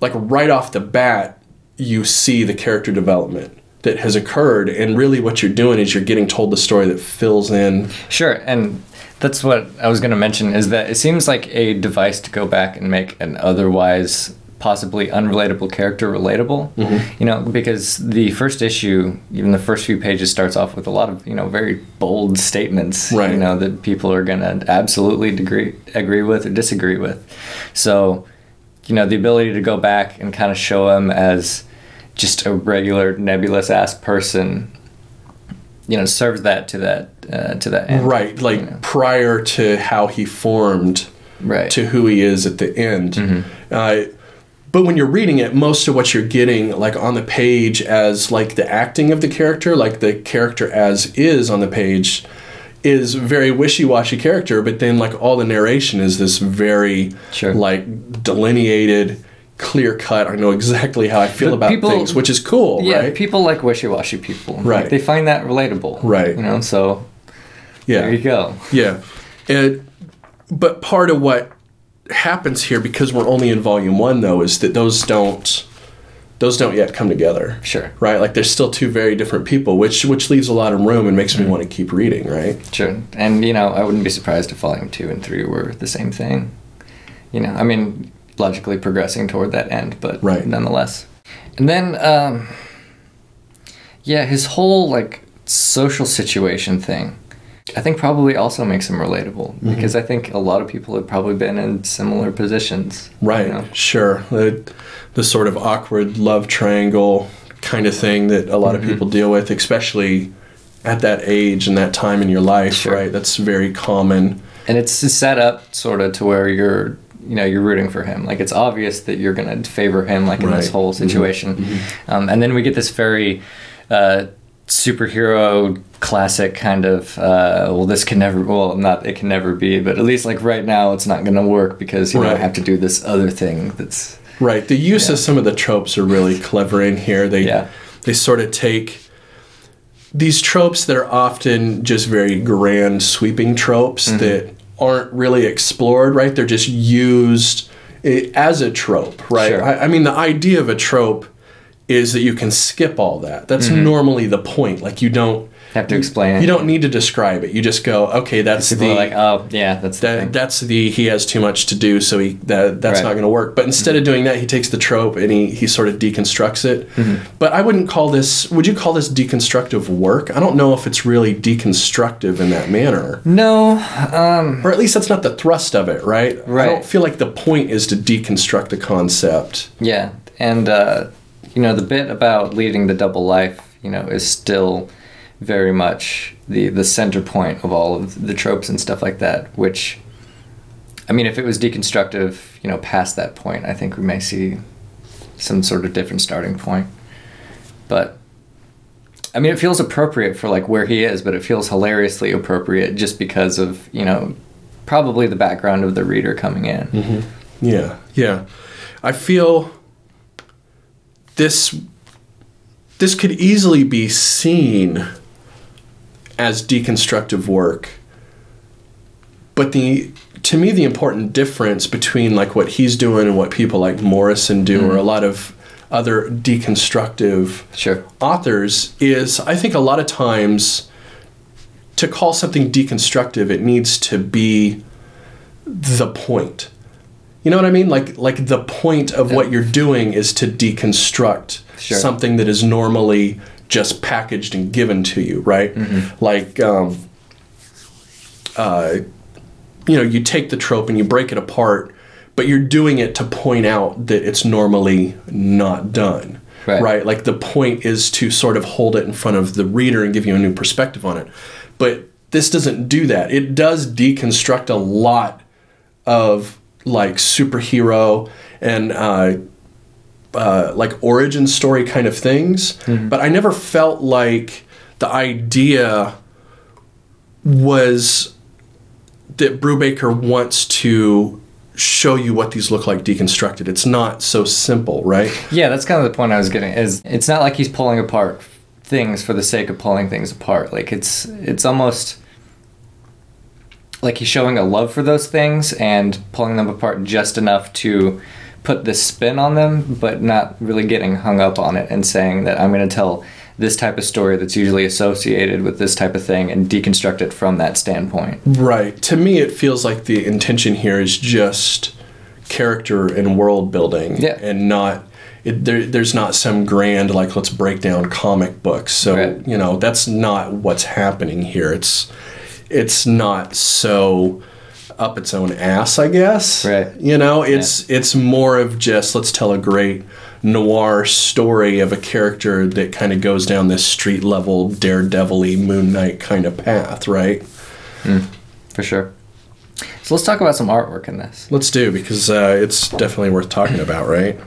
like 0.00 0.12
right 0.14 0.50
off 0.50 0.72
the 0.72 0.80
bat 0.80 1.42
you 1.76 2.04
see 2.04 2.44
the 2.44 2.54
character 2.54 2.92
development 2.92 3.50
that 3.84 3.98
has 3.98 4.16
occurred, 4.16 4.68
and 4.68 4.98
really 4.98 5.20
what 5.20 5.42
you're 5.42 5.52
doing 5.52 5.78
is 5.78 5.94
you're 5.94 6.04
getting 6.04 6.26
told 6.26 6.50
the 6.50 6.56
story 6.56 6.86
that 6.88 6.98
fills 6.98 7.50
in. 7.50 7.88
sure, 8.08 8.34
and 8.46 8.82
that's 9.20 9.42
what 9.42 9.68
I 9.80 9.88
was 9.88 10.00
going 10.00 10.10
to 10.10 10.16
mention 10.16 10.54
is 10.54 10.68
that 10.70 10.90
it 10.90 10.96
seems 10.96 11.26
like 11.28 11.48
a 11.54 11.74
device 11.74 12.20
to 12.20 12.30
go 12.30 12.46
back 12.46 12.76
and 12.76 12.90
make 12.90 13.18
an 13.20 13.36
otherwise 13.38 14.34
possibly 14.58 15.08
unrelatable 15.08 15.70
character 15.70 16.10
relatable. 16.10 16.72
Mm-hmm. 16.74 17.22
You 17.22 17.26
know, 17.26 17.42
because 17.42 17.98
the 17.98 18.30
first 18.30 18.62
issue, 18.62 19.18
even 19.32 19.52
the 19.52 19.58
first 19.58 19.84
few 19.84 19.98
pages, 19.98 20.30
starts 20.30 20.56
off 20.56 20.74
with 20.74 20.86
a 20.86 20.90
lot 20.90 21.10
of 21.10 21.26
you 21.26 21.34
know 21.34 21.48
very 21.48 21.74
bold 21.98 22.38
statements. 22.38 23.12
Right. 23.12 23.32
You 23.32 23.36
know 23.36 23.58
that 23.58 23.82
people 23.82 24.12
are 24.12 24.24
going 24.24 24.40
to 24.40 24.64
absolutely 24.70 25.36
degree, 25.36 25.74
agree 25.94 26.22
with 26.22 26.46
or 26.46 26.50
disagree 26.50 26.96
with. 26.96 27.30
So, 27.74 28.26
you 28.86 28.94
know, 28.94 29.06
the 29.06 29.16
ability 29.16 29.52
to 29.52 29.60
go 29.60 29.76
back 29.76 30.18
and 30.18 30.32
kind 30.32 30.50
of 30.50 30.56
show 30.56 30.96
him 30.96 31.10
as 31.10 31.64
just 32.14 32.46
a 32.46 32.52
regular 32.54 33.16
nebulous 33.18 33.70
ass 33.70 33.94
person. 33.94 34.70
You 35.86 35.98
know, 35.98 36.06
serves 36.06 36.42
that 36.42 36.68
to 36.68 36.78
that 36.78 37.08
uh, 37.30 37.54
to 37.54 37.70
that 37.70 37.90
end. 37.90 38.06
Right, 38.08 38.40
like 38.40 38.60
you 38.60 38.66
know. 38.66 38.78
prior 38.80 39.42
to 39.42 39.76
how 39.76 40.06
he 40.06 40.24
formed 40.24 41.06
Right. 41.40 41.70
to 41.72 41.86
who 41.86 42.06
he 42.06 42.22
is 42.22 42.46
at 42.46 42.56
the 42.58 42.74
end. 42.78 43.14
Mm-hmm. 43.14 43.40
Uh, 43.70 44.12
but 44.72 44.84
when 44.84 44.96
you're 44.96 45.04
reading 45.06 45.38
it, 45.38 45.54
most 45.54 45.86
of 45.86 45.94
what 45.94 46.14
you're 46.14 46.26
getting, 46.26 46.70
like 46.78 46.96
on 46.96 47.14
the 47.14 47.22
page, 47.22 47.82
as 47.82 48.32
like 48.32 48.54
the 48.54 48.66
acting 48.70 49.12
of 49.12 49.20
the 49.20 49.28
character, 49.28 49.76
like 49.76 50.00
the 50.00 50.14
character 50.14 50.70
as 50.72 51.14
is 51.16 51.50
on 51.50 51.60
the 51.60 51.68
page, 51.68 52.24
is 52.82 53.14
very 53.14 53.50
wishy-washy 53.50 54.16
character. 54.16 54.62
But 54.62 54.78
then, 54.78 54.96
like 54.98 55.20
all 55.20 55.36
the 55.36 55.44
narration 55.44 56.00
is 56.00 56.18
this 56.18 56.38
very 56.38 57.12
Sure. 57.30 57.52
like 57.52 58.22
delineated, 58.22 59.22
clear 59.58 59.96
cut. 59.96 60.26
I 60.26 60.34
know 60.36 60.50
exactly 60.50 61.08
how 61.08 61.20
I 61.20 61.28
feel 61.28 61.50
But 61.50 61.56
about 61.56 61.70
people- 61.70 61.90
things, 61.90 62.14
which 62.14 62.28
is 62.28 62.40
cool, 62.40 62.82
Yeah, 62.82 62.98
right? 62.98 63.14
people 63.14 63.42
like 63.42 63.62
wishy-washy 63.62 64.18
people. 64.18 64.56
Like, 64.56 64.64
Right. 64.64 64.90
they 64.90 64.98
find 64.98 65.28
that 65.28 65.44
relatable. 65.44 66.00
Right. 66.02 66.36
You 66.36 66.42
know, 66.42 66.60
so 66.60 67.04
yeah, 67.86 68.02
there 68.02 68.12
you 68.12 68.18
go. 68.18 68.54
Yeah. 68.72 68.98
And 69.48 69.86
but 70.50 70.82
part 70.82 71.10
of 71.10 71.20
what 71.20 71.52
happens 72.10 72.64
here 72.64 72.80
because 72.80 73.12
we're 73.12 73.28
only 73.28 73.48
in 73.48 73.60
volume 73.60 73.98
1 73.98 74.20
though 74.20 74.42
is 74.42 74.58
that 74.58 74.74
those 74.74 75.02
don't 75.02 75.64
those 76.40 76.56
don't 76.56 76.76
yet 76.76 76.92
come 76.92 77.08
together. 77.08 77.58
Sure. 77.62 77.92
Right? 78.00 78.20
Like 78.20 78.34
there's 78.34 78.50
still 78.50 78.70
two 78.70 78.90
very 78.90 79.14
different 79.14 79.44
people 79.46 79.78
which 79.78 80.04
which 80.04 80.30
leaves 80.30 80.48
a 80.48 80.52
lot 80.52 80.72
of 80.72 80.80
room 80.80 81.06
and 81.06 81.16
makes 81.16 81.36
me 81.36 81.42
mm-hmm. 81.42 81.50
want 81.52 81.62
to 81.62 81.68
keep 81.68 81.92
reading, 81.92 82.28
right? 82.28 82.58
Sure. 82.74 83.00
And 83.14 83.44
you 83.44 83.52
know, 83.52 83.68
I 83.68 83.84
wouldn't 83.84 84.04
be 84.04 84.10
surprised 84.10 84.50
if 84.50 84.58
volume 84.58 84.90
two 84.90 85.08
and 85.08 85.22
three 85.22 85.44
were 85.44 85.74
the 85.78 85.86
same 85.86 86.10
thing. 86.10 86.50
You 87.32 87.40
know, 87.40 87.50
I 87.50 87.62
mean, 87.64 88.12
logically 88.38 88.78
progressing 88.78 89.28
toward 89.28 89.52
that 89.52 89.70
end, 89.70 89.96
but 90.00 90.22
Right. 90.22 90.46
nonetheless. 90.46 91.06
And 91.56 91.68
then, 91.68 91.96
um, 92.04 92.48
yeah, 94.04 94.24
his 94.24 94.46
whole 94.46 94.88
like 94.90 95.20
social 95.46 96.06
situation 96.06 96.80
thing. 96.80 97.16
I 97.76 97.80
think 97.80 97.96
probably 97.96 98.36
also 98.36 98.64
makes 98.64 98.88
him 98.90 98.96
relatable 98.96 99.54
Mm-hmm. 99.54 99.74
because 99.74 99.96
I 99.96 100.02
think 100.02 100.32
a 100.34 100.38
lot 100.38 100.60
of 100.62 100.68
people 100.68 100.94
have 100.96 101.06
probably 101.06 101.34
been 101.34 101.58
in 101.58 101.82
similar 101.84 102.30
positions. 102.30 103.10
you 103.22 103.28
Right. 103.28 103.48
know? 103.48 103.64
Sure. 103.72 104.22
The, 104.30 104.62
the 105.14 105.24
sort 105.24 105.48
of 105.48 105.56
awkward 105.56 106.18
love 106.18 106.46
triangle 106.46 107.28
kind 107.62 107.86
of 107.86 107.94
thing 107.94 108.26
that 108.28 108.48
a 108.48 108.58
lot 108.58 108.74
Mm-hmm. 108.74 108.84
of 108.84 108.90
people 108.90 109.08
deal 109.08 109.30
with, 109.30 109.50
especially 109.50 110.32
at 110.84 111.00
that 111.00 111.20
age 111.24 111.66
and 111.66 111.78
that 111.78 111.94
time 111.94 112.20
in 112.20 112.28
your 112.28 112.42
life, 112.42 112.74
Sure. 112.74 112.92
right? 112.94 113.10
That's 113.10 113.36
very 113.36 113.72
common. 113.72 114.40
and 114.68 114.78
it's 114.78 114.92
set 114.92 115.38
up 115.38 115.74
sort 115.74 116.00
of 116.00 116.12
to 116.14 116.24
where 116.24 116.48
you're 116.48 116.96
you 117.28 117.34
know 117.34 117.44
you're 117.44 117.60
rooting 117.62 117.88
for 117.90 118.02
him 118.04 118.24
like 118.24 118.40
it's 118.40 118.52
obvious 118.52 119.00
that 119.00 119.18
you're 119.18 119.34
going 119.34 119.62
to 119.62 119.70
favor 119.70 120.04
him 120.04 120.26
like 120.26 120.40
in 120.42 120.50
this 120.50 120.70
whole 120.70 120.92
situation 120.92 121.78
Um, 122.08 122.28
and 122.28 122.42
then 122.42 122.54
we 122.54 122.62
get 122.62 122.74
this 122.74 122.90
very 122.90 123.42
uh, 123.90 124.26
superhero 124.66 125.82
classic 126.00 126.54
kind 126.54 126.84
of 126.84 127.18
uh, 127.18 127.66
well 127.70 127.86
this 127.86 128.04
can 128.04 128.18
never 128.18 128.40
well 128.42 128.76
not 128.76 129.06
it 129.06 129.16
can 129.16 129.28
never 129.28 129.54
be 129.54 129.80
but 129.80 129.98
at 129.98 130.04
least 130.04 130.24
like 130.24 130.42
right 130.42 130.64
now 130.64 130.92
it's 130.92 131.06
not 131.06 131.22
going 131.24 131.34
to 131.36 131.42
work 131.42 131.78
because 131.78 132.12
you 132.14 132.20
know 132.20 132.26
I 132.28 132.32
Right. 132.32 132.40
have 132.40 132.52
to 132.54 132.60
do 132.60 132.76
this 132.76 133.04
other 133.04 133.30
thing 133.30 133.70
that's 133.70 134.18
Right. 134.40 134.66
The 134.66 134.74
use 134.76 135.06
Yeah. 135.08 135.12
of 135.12 135.18
some 135.20 135.38
of 135.38 135.44
the 135.44 135.54
tropes 135.54 135.96
are 135.96 136.04
really 136.04 136.38
clever 136.40 136.82
in 136.82 136.96
here. 136.96 137.28
They 137.28 137.42
Yeah. 137.46 137.68
they 138.02 138.12
sort 138.12 138.40
of 138.40 138.50
take 138.50 138.98
these 140.12 140.40
tropes 140.40 140.84
that 140.86 140.96
are 140.96 141.06
often 141.10 141.82
just 141.84 142.06
very 142.08 142.40
grand 142.40 143.02
sweeping 143.02 143.54
tropes 143.54 144.08
Mm-hmm. 144.08 144.18
that 144.18 144.54
aren't 144.78 145.12
really 145.12 145.46
explored, 145.46 146.14
right? 146.14 146.34
They're 146.34 146.46
just 146.46 146.68
used 146.68 147.68
as 148.04 148.60
a 148.60 148.70
trope, 148.70 149.30
right? 149.30 149.48
Sure. 149.50 149.62
I, 149.62 149.84
I 149.84 149.88
mean, 149.88 150.02
the 150.04 150.12
idea 150.12 150.60
of 150.60 150.68
a 150.68 150.74
trope 150.76 151.26
is 151.88 152.12
that 152.12 152.20
you 152.20 152.34
can 152.34 152.50
skip 152.50 152.98
all 152.98 153.18
that. 153.20 153.46
That's 153.48 153.68
Mm-hmm. 153.68 153.84
normally 153.84 154.26
the 154.26 154.38
point. 154.38 154.80
Like 154.82 155.00
you 155.02 155.10
don't 155.10 155.50
have 155.74 155.88
to 155.88 155.96
explain 155.96 156.36
it. 156.36 156.40
You 156.40 156.46
don't 156.46 156.66
need 156.66 156.82
to 156.82 156.88
describe 156.88 157.42
it. 157.44 157.50
You 157.50 157.60
just 157.60 157.82
go, 157.84 158.06
okay, 158.06 158.42
that's 158.42 158.70
the 158.70 158.94
like, 158.94 159.12
oh 159.12 159.46
yeah, 159.50 159.74
that's 159.80 159.98
the 160.00 160.06
that, 160.06 160.18
thing. 160.20 160.32
that's 160.32 160.60
the 160.60 160.88
he 160.90 161.06
has 161.06 161.26
too 161.26 161.40
much 161.40 161.66
to 161.66 161.74
do, 161.74 162.00
so 162.00 162.18
he 162.18 162.34
that 162.44 162.80
that's 162.80 162.98
Right. 162.98 163.04
not 163.04 163.12
going 163.14 163.22
to 163.22 163.28
work. 163.28 163.56
But 163.56 163.64
instead 163.64 163.96
of 163.96 164.04
doing 164.04 164.22
that, 164.24 164.36
he 164.38 164.46
takes 164.46 164.68
the 164.68 164.78
trope 164.78 165.16
and 165.16 165.30
he 165.32 165.50
he 165.50 165.66
sort 165.66 165.88
of 165.88 165.96
deconstructs 165.98 166.64
it. 166.64 166.88
But 167.38 167.52
I 167.52 167.60
wouldn't 167.60 167.88
call 167.88 168.08
this. 168.08 168.50
Would 168.50 168.66
you 168.66 168.74
call 168.74 168.92
this 168.92 169.08
deconstructive 169.08 169.88
work? 169.88 170.30
I 170.36 170.38
don't 170.40 170.56
know 170.56 170.74
if 170.74 170.86
it's 170.86 171.04
really 171.04 171.34
deconstructive 171.34 172.38
in 172.40 172.50
that 172.50 172.70
manner, 172.70 173.20
no, 173.24 173.78
um, 174.12 174.64
or 174.64 174.70
at 174.70 174.78
least 174.78 174.94
that's 174.94 175.08
not 175.10 175.22
the 175.22 175.34
thrust 175.34 175.74
of 175.74 175.88
it, 175.88 176.04
right? 176.04 176.36
Right. 176.46 176.68
I 176.68 176.72
don't 176.72 176.84
feel 176.84 177.02
like 177.02 177.18
the 177.18 177.30
point 177.30 177.70
is 177.70 177.86
to 177.88 177.96
deconstruct 177.96 178.68
the 178.68 178.76
concept. 178.76 179.70
yeah, 179.80 180.12
and 180.38 180.68
uh, 180.68 181.08
you 181.54 181.62
know 181.62 181.74
the 181.74 181.82
bit 181.82 182.10
about 182.10 182.54
leading 182.54 182.86
the 182.86 182.94
double 182.94 183.26
life, 183.26 183.76
you 183.82 183.90
know, 183.90 184.02
is 184.02 184.24
still 184.30 184.88
very 185.40 185.72
much 185.72 186.34
the 186.48 186.68
the 186.68 186.84
center 186.84 187.20
point 187.20 187.64
of 187.64 187.72
all 187.72 187.94
of 187.94 188.26
the 188.26 188.34
tropes 188.34 188.68
and 188.68 188.80
stuff 188.80 189.02
like 189.02 189.18
that. 189.18 189.56
Which, 189.58 189.98
I 191.08 191.12
mean, 191.12 191.26
if 191.26 191.38
it 191.38 191.44
was 191.44 191.58
deconstructive, 191.58 192.62
you 192.62 192.70
know, 192.70 192.78
past 192.78 193.16
that 193.16 193.34
point, 193.34 193.64
I 193.64 193.74
think 193.74 193.96
we 193.96 194.02
may 194.02 194.20
see 194.20 194.58
some 195.36 195.62
sort 195.62 195.84
of 195.84 195.92
different 195.92 196.20
starting 196.20 196.58
point. 196.58 196.86
But 197.88 198.18
I 199.34 199.40
mean, 199.40 199.52
it 199.52 199.58
feels 199.58 199.80
appropriate 199.80 200.36
for 200.36 200.48
like 200.48 200.68
where 200.68 200.86
he 200.86 201.04
is, 201.04 201.20
but 201.22 201.34
it 201.34 201.44
feels 201.44 201.68
hilariously 201.68 202.30
appropriate 202.30 202.94
just 202.94 203.18
because 203.18 203.58
of 203.58 203.88
you 203.92 204.04
know 204.04 204.34
probably 204.86 205.26
the 205.26 205.36
background 205.36 205.84
of 205.84 205.94
the 205.94 206.04
reader 206.04 206.34
coming 206.34 206.66
in. 206.66 206.86
Mm-hmm. 206.88 207.66
Yeah, 207.66 207.98
yeah. 208.14 208.46
I 209.02 209.12
feel 209.12 209.70
this 211.36 211.78
this 212.98 213.14
could 213.14 213.32
easily 213.32 213.84
be 213.84 214.08
seen 214.08 215.04
as 216.38 216.62
deconstructive 216.62 217.46
work. 217.46 217.90
But 219.54 219.72
the 219.72 220.10
to 220.42 220.58
me 220.58 220.72
the 220.72 220.84
important 220.84 221.32
difference 221.32 221.86
between 221.86 222.34
like 222.34 222.54
what 222.54 222.70
he's 222.70 222.96
doing 222.96 223.26
and 223.26 223.36
what 223.36 223.50
people 223.50 223.80
like 223.80 224.02
Morrison 224.02 224.64
do 224.64 224.80
or 224.80 224.90
mm-hmm. 224.90 224.98
a 224.98 225.02
lot 225.02 225.24
of 225.24 225.54
other 225.90 226.28
deconstructive 226.28 227.62
Sure. 227.74 228.04
authors 228.20 228.94
is 229.00 229.40
I 229.40 229.54
think 229.54 229.74
a 229.74 229.78
lot 229.78 230.00
of 230.00 230.06
times 230.06 230.90
to 231.96 232.08
call 232.08 232.32
something 232.32 232.70
deconstructive 232.70 233.50
it 233.50 233.62
needs 233.62 233.98
to 234.00 234.18
be 234.18 234.84
the 235.66 236.10
point. 236.12 236.70
You 237.42 237.50
know 237.50 237.56
what 237.56 237.66
I 237.66 237.70
mean? 237.70 237.88
Like 237.88 238.18
like 238.18 238.46
the 238.46 238.64
point 238.64 239.12
of 239.12 239.32
what 239.32 239.50
you're 239.50 239.64
doing 239.64 240.12
is 240.12 240.32
to 240.34 240.46
deconstruct 240.46 241.60
Sure. 241.78 241.98
something 241.98 242.36
that 242.36 242.48
is 242.48 242.62
normally 242.62 243.40
just 243.68 244.02
packaged 244.02 244.54
and 244.54 244.72
given 244.72 245.02
to 245.04 245.20
you, 245.20 245.40
right? 245.40 245.74
Like 246.20 246.60
um, 246.60 246.98
uh, 248.56 248.98
you 249.86 249.96
know, 249.96 250.02
you 250.02 250.22
take 250.22 250.50
the 250.50 250.56
trope 250.56 250.88
and 250.88 250.96
you 250.96 251.04
break 251.04 251.32
it 251.32 251.38
apart, 251.38 251.94
but 252.36 252.48
you're 252.48 252.58
doing 252.58 252.98
it 252.98 253.14
to 253.16 253.24
point 253.24 253.66
out 253.66 254.06
that 254.06 254.22
it's 254.26 254.44
normally 254.44 255.16
not 255.30 255.92
done. 255.92 256.40
Right. 256.80 257.04
Like 257.04 257.24
the 257.24 257.34
point 257.34 257.84
is 257.84 258.10
to 258.12 258.30
sort 258.30 258.56
of 258.56 258.64
hold 258.64 258.96
it 258.96 259.04
in 259.04 259.12
front 259.12 259.36
of 259.36 259.54
the 259.54 259.66
reader 259.66 260.02
and 260.02 260.14
give 260.14 260.24
you 260.24 260.34
a 260.34 260.38
new 260.38 260.54
perspective 260.54 261.04
on 261.04 261.18
it. 261.18 261.28
But 261.76 262.08
this 262.30 262.50
doesn't 262.50 262.88
do 262.88 263.06
that. 263.06 263.30
It 263.30 263.54
does 263.54 263.86
deconstruct 263.86 264.70
a 264.70 264.74
lot 264.74 265.42
of 266.06 266.58
like 266.84 267.16
superhero 267.16 268.30
and 268.60 268.92
uh, 268.92 269.36
uh, 270.34 270.72
like 270.74 271.02
origin 271.02 271.46
story 271.46 271.84
kind 271.84 272.06
of 272.06 272.16
things. 272.16 272.78
But 272.86 273.20
I 273.20 273.28
never 273.28 273.52
felt 273.52 274.00
like 274.00 274.64
the 274.98 275.08
idea 275.08 276.14
was 277.44 278.34
that 279.36 279.60
Brubaker 279.60 280.14
wants 280.16 280.66
to 280.66 281.40
show 281.76 282.14
you 282.14 282.32
what 282.32 282.52
these 282.52 282.70
look 282.70 282.86
like 282.86 283.00
deconstructed. 283.04 283.66
It's 283.68 283.84
not 283.84 284.22
so 284.22 284.44
simple, 284.44 285.02
right? 285.04 285.30
Yeah, 285.52 285.68
that's 285.68 285.84
kind 285.84 286.04
of 286.04 286.10
the 286.10 286.16
point 286.16 286.32
I 286.32 286.38
was 286.38 286.48
getting. 286.48 286.72
Is 286.72 287.02
it's 287.04 287.28
not 287.28 287.40
like 287.40 287.56
he's 287.56 287.68
pulling 287.68 287.98
apart 287.98 288.40
things 288.82 289.24
for 289.24 289.32
the 289.32 289.42
sake 289.42 289.70
of 289.70 289.78
pulling 289.78 290.08
things 290.08 290.30
apart. 290.30 290.72
Like 290.72 290.92
it's 290.92 291.24
it's 291.26 291.64
almost 291.64 292.18
like 294.02 294.18
he's 294.18 294.28
showing 294.28 294.58
a 294.58 294.62
love 294.62 294.92
for 294.92 295.02
those 295.02 295.26
things 295.26 295.72
and 295.74 296.18
pulling 296.32 296.56
them 296.56 296.68
apart 296.68 297.04
just 297.04 297.38
enough 297.38 297.72
to 297.72 298.20
put 298.64 298.84
this 298.84 299.00
spin 299.02 299.38
on 299.38 299.54
them, 299.54 299.94
but 300.00 300.20
not 300.22 300.56
really 300.60 300.84
getting 300.86 301.16
hung 301.16 301.40
up 301.40 301.58
on 301.58 301.76
it 301.76 301.88
and 301.90 302.04
saying 302.04 302.44
that 302.44 302.58
I'm 302.60 302.72
going 302.72 302.86
to 302.88 302.92
tell 302.94 303.24
this 303.56 303.76
type 303.76 303.96
of 303.98 304.04
story 304.04 304.36
that's 304.36 304.56
usually 304.56 304.84
associated 304.84 305.62
with 305.62 305.78
this 305.78 305.94
type 305.94 306.16
of 306.16 306.24
thing 306.24 306.50
and 306.50 306.68
deconstruct 306.68 307.20
it 307.20 307.32
from 307.32 307.58
that 307.58 307.78
standpoint. 307.78 308.40
Right. 308.44 309.00
To 309.02 309.16
me, 309.16 309.38
it 309.38 309.52
feels 309.52 309.84
like 309.84 310.04
the 310.06 310.26
intention 310.26 310.74
here 310.74 310.98
is 311.00 311.16
just 311.16 311.94
character 312.48 313.06
and 313.06 313.38
world 313.38 313.70
building, 313.70 314.16
Yeah. 314.20 314.38
and 314.40 314.68
not. 314.68 315.04
It, 315.44 315.66
there, 315.66 315.84
there's 315.84 316.14
not 316.14 316.34
some 316.34 316.64
grand 316.64 317.10
like 317.14 317.36
let's 317.36 317.50
break 317.50 317.80
down 317.82 318.08
comic 318.08 318.62
books. 318.62 318.94
So 318.94 319.14
Right. 319.14 319.46
you 319.46 319.58
know 319.58 319.76
that's 319.76 320.08
not 320.08 320.54
what's 320.54 320.84
happening 320.84 321.42
here. 321.42 321.70
It's 321.70 322.10
it's 322.70 323.04
not 323.04 323.54
so 323.54 324.42
up 324.98 325.18
its 325.18 325.34
own 325.34 325.52
ass, 325.52 325.98
I 325.98 326.08
guess. 326.08 326.64
Right. 326.64 326.94
You 327.00 327.18
know, 327.18 327.42
it's 327.42 327.88
it's 327.90 328.14
more 328.14 328.58
of 328.58 328.78
just 328.78 329.14
let's 329.14 329.32
tell 329.32 329.52
a 329.52 329.58
great 329.58 330.04
noir 330.42 331.04
story 331.04 331.80
of 331.80 331.92
a 331.92 331.96
character 331.96 332.66
that 332.66 332.92
kind 332.92 333.12
of 333.12 333.20
goes 333.20 333.46
down 333.46 333.68
this 333.68 333.84
street 333.84 334.22
level 334.22 334.68
daredevil-y 334.68 335.56
Moon 335.56 335.92
Knight 335.92 336.20
kind 336.20 336.44
of 336.44 336.56
path, 336.58 337.08
right? 337.08 337.42
For 338.74 338.82
sure. 338.82 339.14
So 340.02 340.14
let's 340.14 340.24
talk 340.24 340.42
about 340.42 340.54
some 340.54 340.68
artwork 340.68 341.08
in 341.08 341.16
this. 341.16 341.50
Let's 341.50 341.70
do 341.70 341.90
because 341.90 342.28
uh, 342.28 342.58
it's 342.60 342.90
definitely 342.90 343.30
worth 343.30 343.48
talking 343.48 343.80
about, 343.80 344.06
right? 344.06 344.38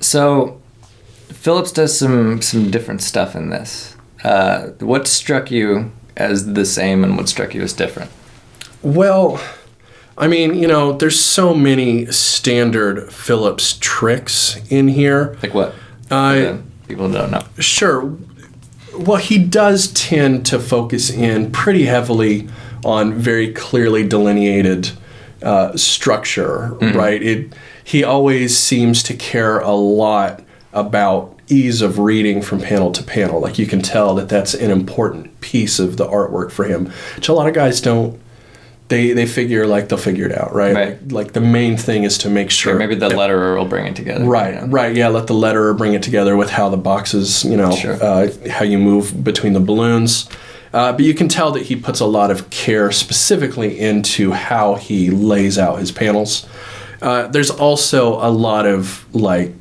So, 0.00 0.62
Phillips 1.28 1.72
does 1.72 1.98
some 1.98 2.40
some 2.40 2.70
different 2.70 3.02
stuff 3.02 3.36
in 3.36 3.50
this. 3.50 3.96
Uh, 4.24 4.68
what 4.80 5.06
struck 5.06 5.50
you 5.50 5.92
as 6.16 6.54
the 6.54 6.64
same, 6.64 7.04
and 7.04 7.16
what 7.16 7.28
struck 7.28 7.54
you 7.54 7.62
as 7.62 7.72
different? 7.74 8.10
Well, 8.82 9.40
I 10.18 10.26
mean, 10.26 10.54
you 10.54 10.66
know, 10.66 10.92
there's 10.92 11.18
so 11.18 11.54
many 11.54 12.06
standard 12.06 13.12
Phillips 13.12 13.78
tricks 13.80 14.60
in 14.68 14.88
here. 14.88 15.38
Like 15.42 15.54
what? 15.54 15.74
Uh, 16.10 16.58
people 16.88 17.10
don't 17.10 17.30
know. 17.30 17.44
Sure. 17.58 18.16
Well, 18.98 19.18
he 19.18 19.38
does 19.38 19.88
tend 19.92 20.44
to 20.46 20.58
focus 20.58 21.08
in 21.08 21.52
pretty 21.52 21.84
heavily 21.84 22.48
on 22.84 23.14
very 23.14 23.52
clearly 23.52 24.06
delineated 24.06 24.90
uh, 25.42 25.76
structure, 25.76 26.76
right? 26.94 27.22
It 27.22 27.52
he 27.84 28.02
always 28.04 28.58
seems 28.58 29.02
to 29.04 29.14
care 29.14 29.60
a 29.60 29.72
lot 29.72 30.42
about 30.72 31.38
ease 31.48 31.80
of 31.80 31.98
reading 31.98 32.42
from 32.42 32.60
panel 32.60 32.90
to 32.92 33.02
panel. 33.02 33.40
Like 33.40 33.58
you 33.58 33.66
can 33.66 33.80
tell 33.80 34.14
that 34.16 34.28
that's 34.28 34.52
an 34.54 34.70
important 34.70 35.40
piece 35.40 35.78
of 35.78 35.96
the 35.96 36.06
artwork 36.06 36.50
for 36.50 36.64
him, 36.64 36.92
which 37.16 37.28
a 37.28 37.32
lot 37.32 37.48
of 37.48 37.54
guys 37.54 37.80
don't. 37.80 38.20
They 38.88 39.12
they 39.12 39.26
figure 39.26 39.66
like 39.66 39.88
they'll 39.88 39.98
figure 39.98 40.26
it 40.26 40.32
out, 40.36 40.54
right? 40.54 40.74
Right. 40.74 40.88
Like, 41.02 41.12
like 41.12 41.32
the 41.34 41.40
main 41.42 41.76
thing 41.76 42.04
is 42.04 42.16
to 42.18 42.30
make 42.30 42.50
sure. 42.50 42.74
Or 42.76 42.78
maybe 42.78 42.94
the 42.94 43.08
that- 43.08 43.18
letterer 43.18 43.56
will 43.58 43.66
bring 43.66 43.86
it 43.86 43.94
together. 43.96 44.24
Right, 44.24 44.54
you 44.54 44.60
know? 44.62 44.66
right, 44.68 44.96
yeah. 44.96 45.08
Let 45.08 45.26
the 45.26 45.34
letterer 45.34 45.76
bring 45.76 45.92
it 45.94 46.02
together 46.02 46.36
with 46.36 46.50
how 46.50 46.68
the 46.70 46.76
boxes, 46.78 47.44
you 47.44 47.56
know, 47.56 47.70
Sure. 47.72 48.02
uh, 48.02 48.28
how 48.50 48.64
you 48.64 48.78
move 48.78 49.22
between 49.22 49.52
the 49.52 49.60
balloons. 49.60 50.28
Uh, 50.72 50.92
but 50.92 51.02
you 51.04 51.14
can 51.14 51.28
tell 51.28 51.50
that 51.52 51.64
he 51.64 51.76
puts 51.76 52.00
a 52.00 52.04
lot 52.06 52.30
of 52.30 52.48
care 52.50 52.90
specifically 52.92 53.78
into 53.78 54.32
how 54.32 54.74
he 54.74 55.10
lays 55.10 55.58
out 55.58 55.78
his 55.78 55.90
panels. 55.92 56.46
Uh, 57.00 57.26
there's 57.28 57.50
also 57.50 58.14
a 58.26 58.28
lot 58.30 58.66
of 58.66 59.04
like 59.14 59.52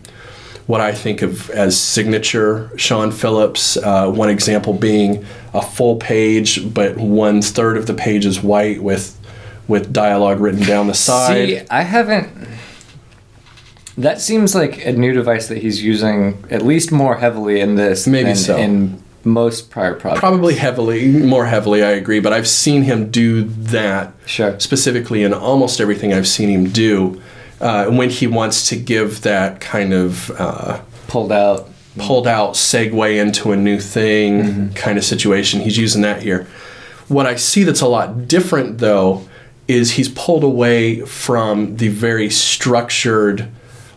what 0.67 0.81
I 0.81 0.91
think 0.91 1.21
of 1.21 1.49
as 1.51 1.79
signature 1.79 2.69
Sean 2.77 3.11
Phillips. 3.11 3.77
Uh, 3.77 4.11
one 4.11 4.29
example 4.29 4.73
being 4.73 5.25
a 5.53 5.61
full 5.61 5.95
page, 5.95 6.73
but 6.73 6.97
one 6.97 7.41
third 7.41 7.77
of 7.77 7.85
the 7.87 7.93
page 7.93 8.25
is 8.25 8.43
white 8.43 8.83
with 8.83 9.16
with 9.67 9.91
dialogue 9.93 10.39
written 10.39 10.63
down 10.65 10.87
the 10.87 10.93
side. 10.93 11.47
See, 11.49 11.61
I 11.69 11.81
haven't. 11.81 12.29
That 13.97 14.21
seems 14.21 14.53
like 14.53 14.85
a 14.85 14.91
new 14.91 15.11
device 15.13 15.47
that 15.47 15.57
he's 15.57 15.83
using 15.83 16.43
at 16.51 16.61
least 16.61 16.91
more 16.91 17.17
heavily 17.17 17.59
in 17.59 17.75
this 17.75 18.05
Maybe 18.05 18.25
than 18.25 18.35
so. 18.35 18.55
in 18.57 19.01
most 19.23 19.71
prior 19.71 19.95
projects. 19.95 20.19
Probably 20.19 20.55
heavily, 20.55 21.07
more 21.07 21.47
heavily, 21.47 21.83
I 21.83 21.89
agree, 21.91 22.19
but 22.19 22.31
I've 22.31 22.47
seen 22.47 22.83
him 22.83 23.09
do 23.09 23.41
that 23.43 24.13
Sure. 24.27 24.57
specifically 24.59 25.23
in 25.23 25.33
almost 25.33 25.81
everything 25.81 26.13
I've 26.13 26.27
seen 26.27 26.49
him 26.49 26.69
do 26.69 27.19
uh, 27.59 27.87
when 27.87 28.09
he 28.11 28.27
wants 28.27 28.69
to 28.69 28.75
give 28.75 29.21
that 29.23 29.59
kind 29.59 29.93
of 29.93 30.29
uh, 30.39 30.79
Pulled 31.07 31.31
out. 31.31 31.67
pulled 31.97 32.27
out 32.27 32.53
segue 32.53 33.19
into 33.19 33.51
a 33.51 33.57
new 33.57 33.79
thing 33.79 34.71
kind 34.73 34.99
of 34.99 35.03
situation. 35.03 35.61
He's 35.61 35.77
using 35.77 36.03
that 36.03 36.21
here. 36.21 36.45
What 37.07 37.25
I 37.25 37.35
see 37.35 37.63
that's 37.63 37.81
a 37.81 37.87
lot 37.87 38.27
different 38.27 38.77
though 38.77 39.27
is 39.67 39.91
he's 39.91 40.09
pulled 40.09 40.43
away 40.43 41.01
from 41.01 41.77
the 41.77 41.87
very 41.89 42.29
structured 42.29 43.47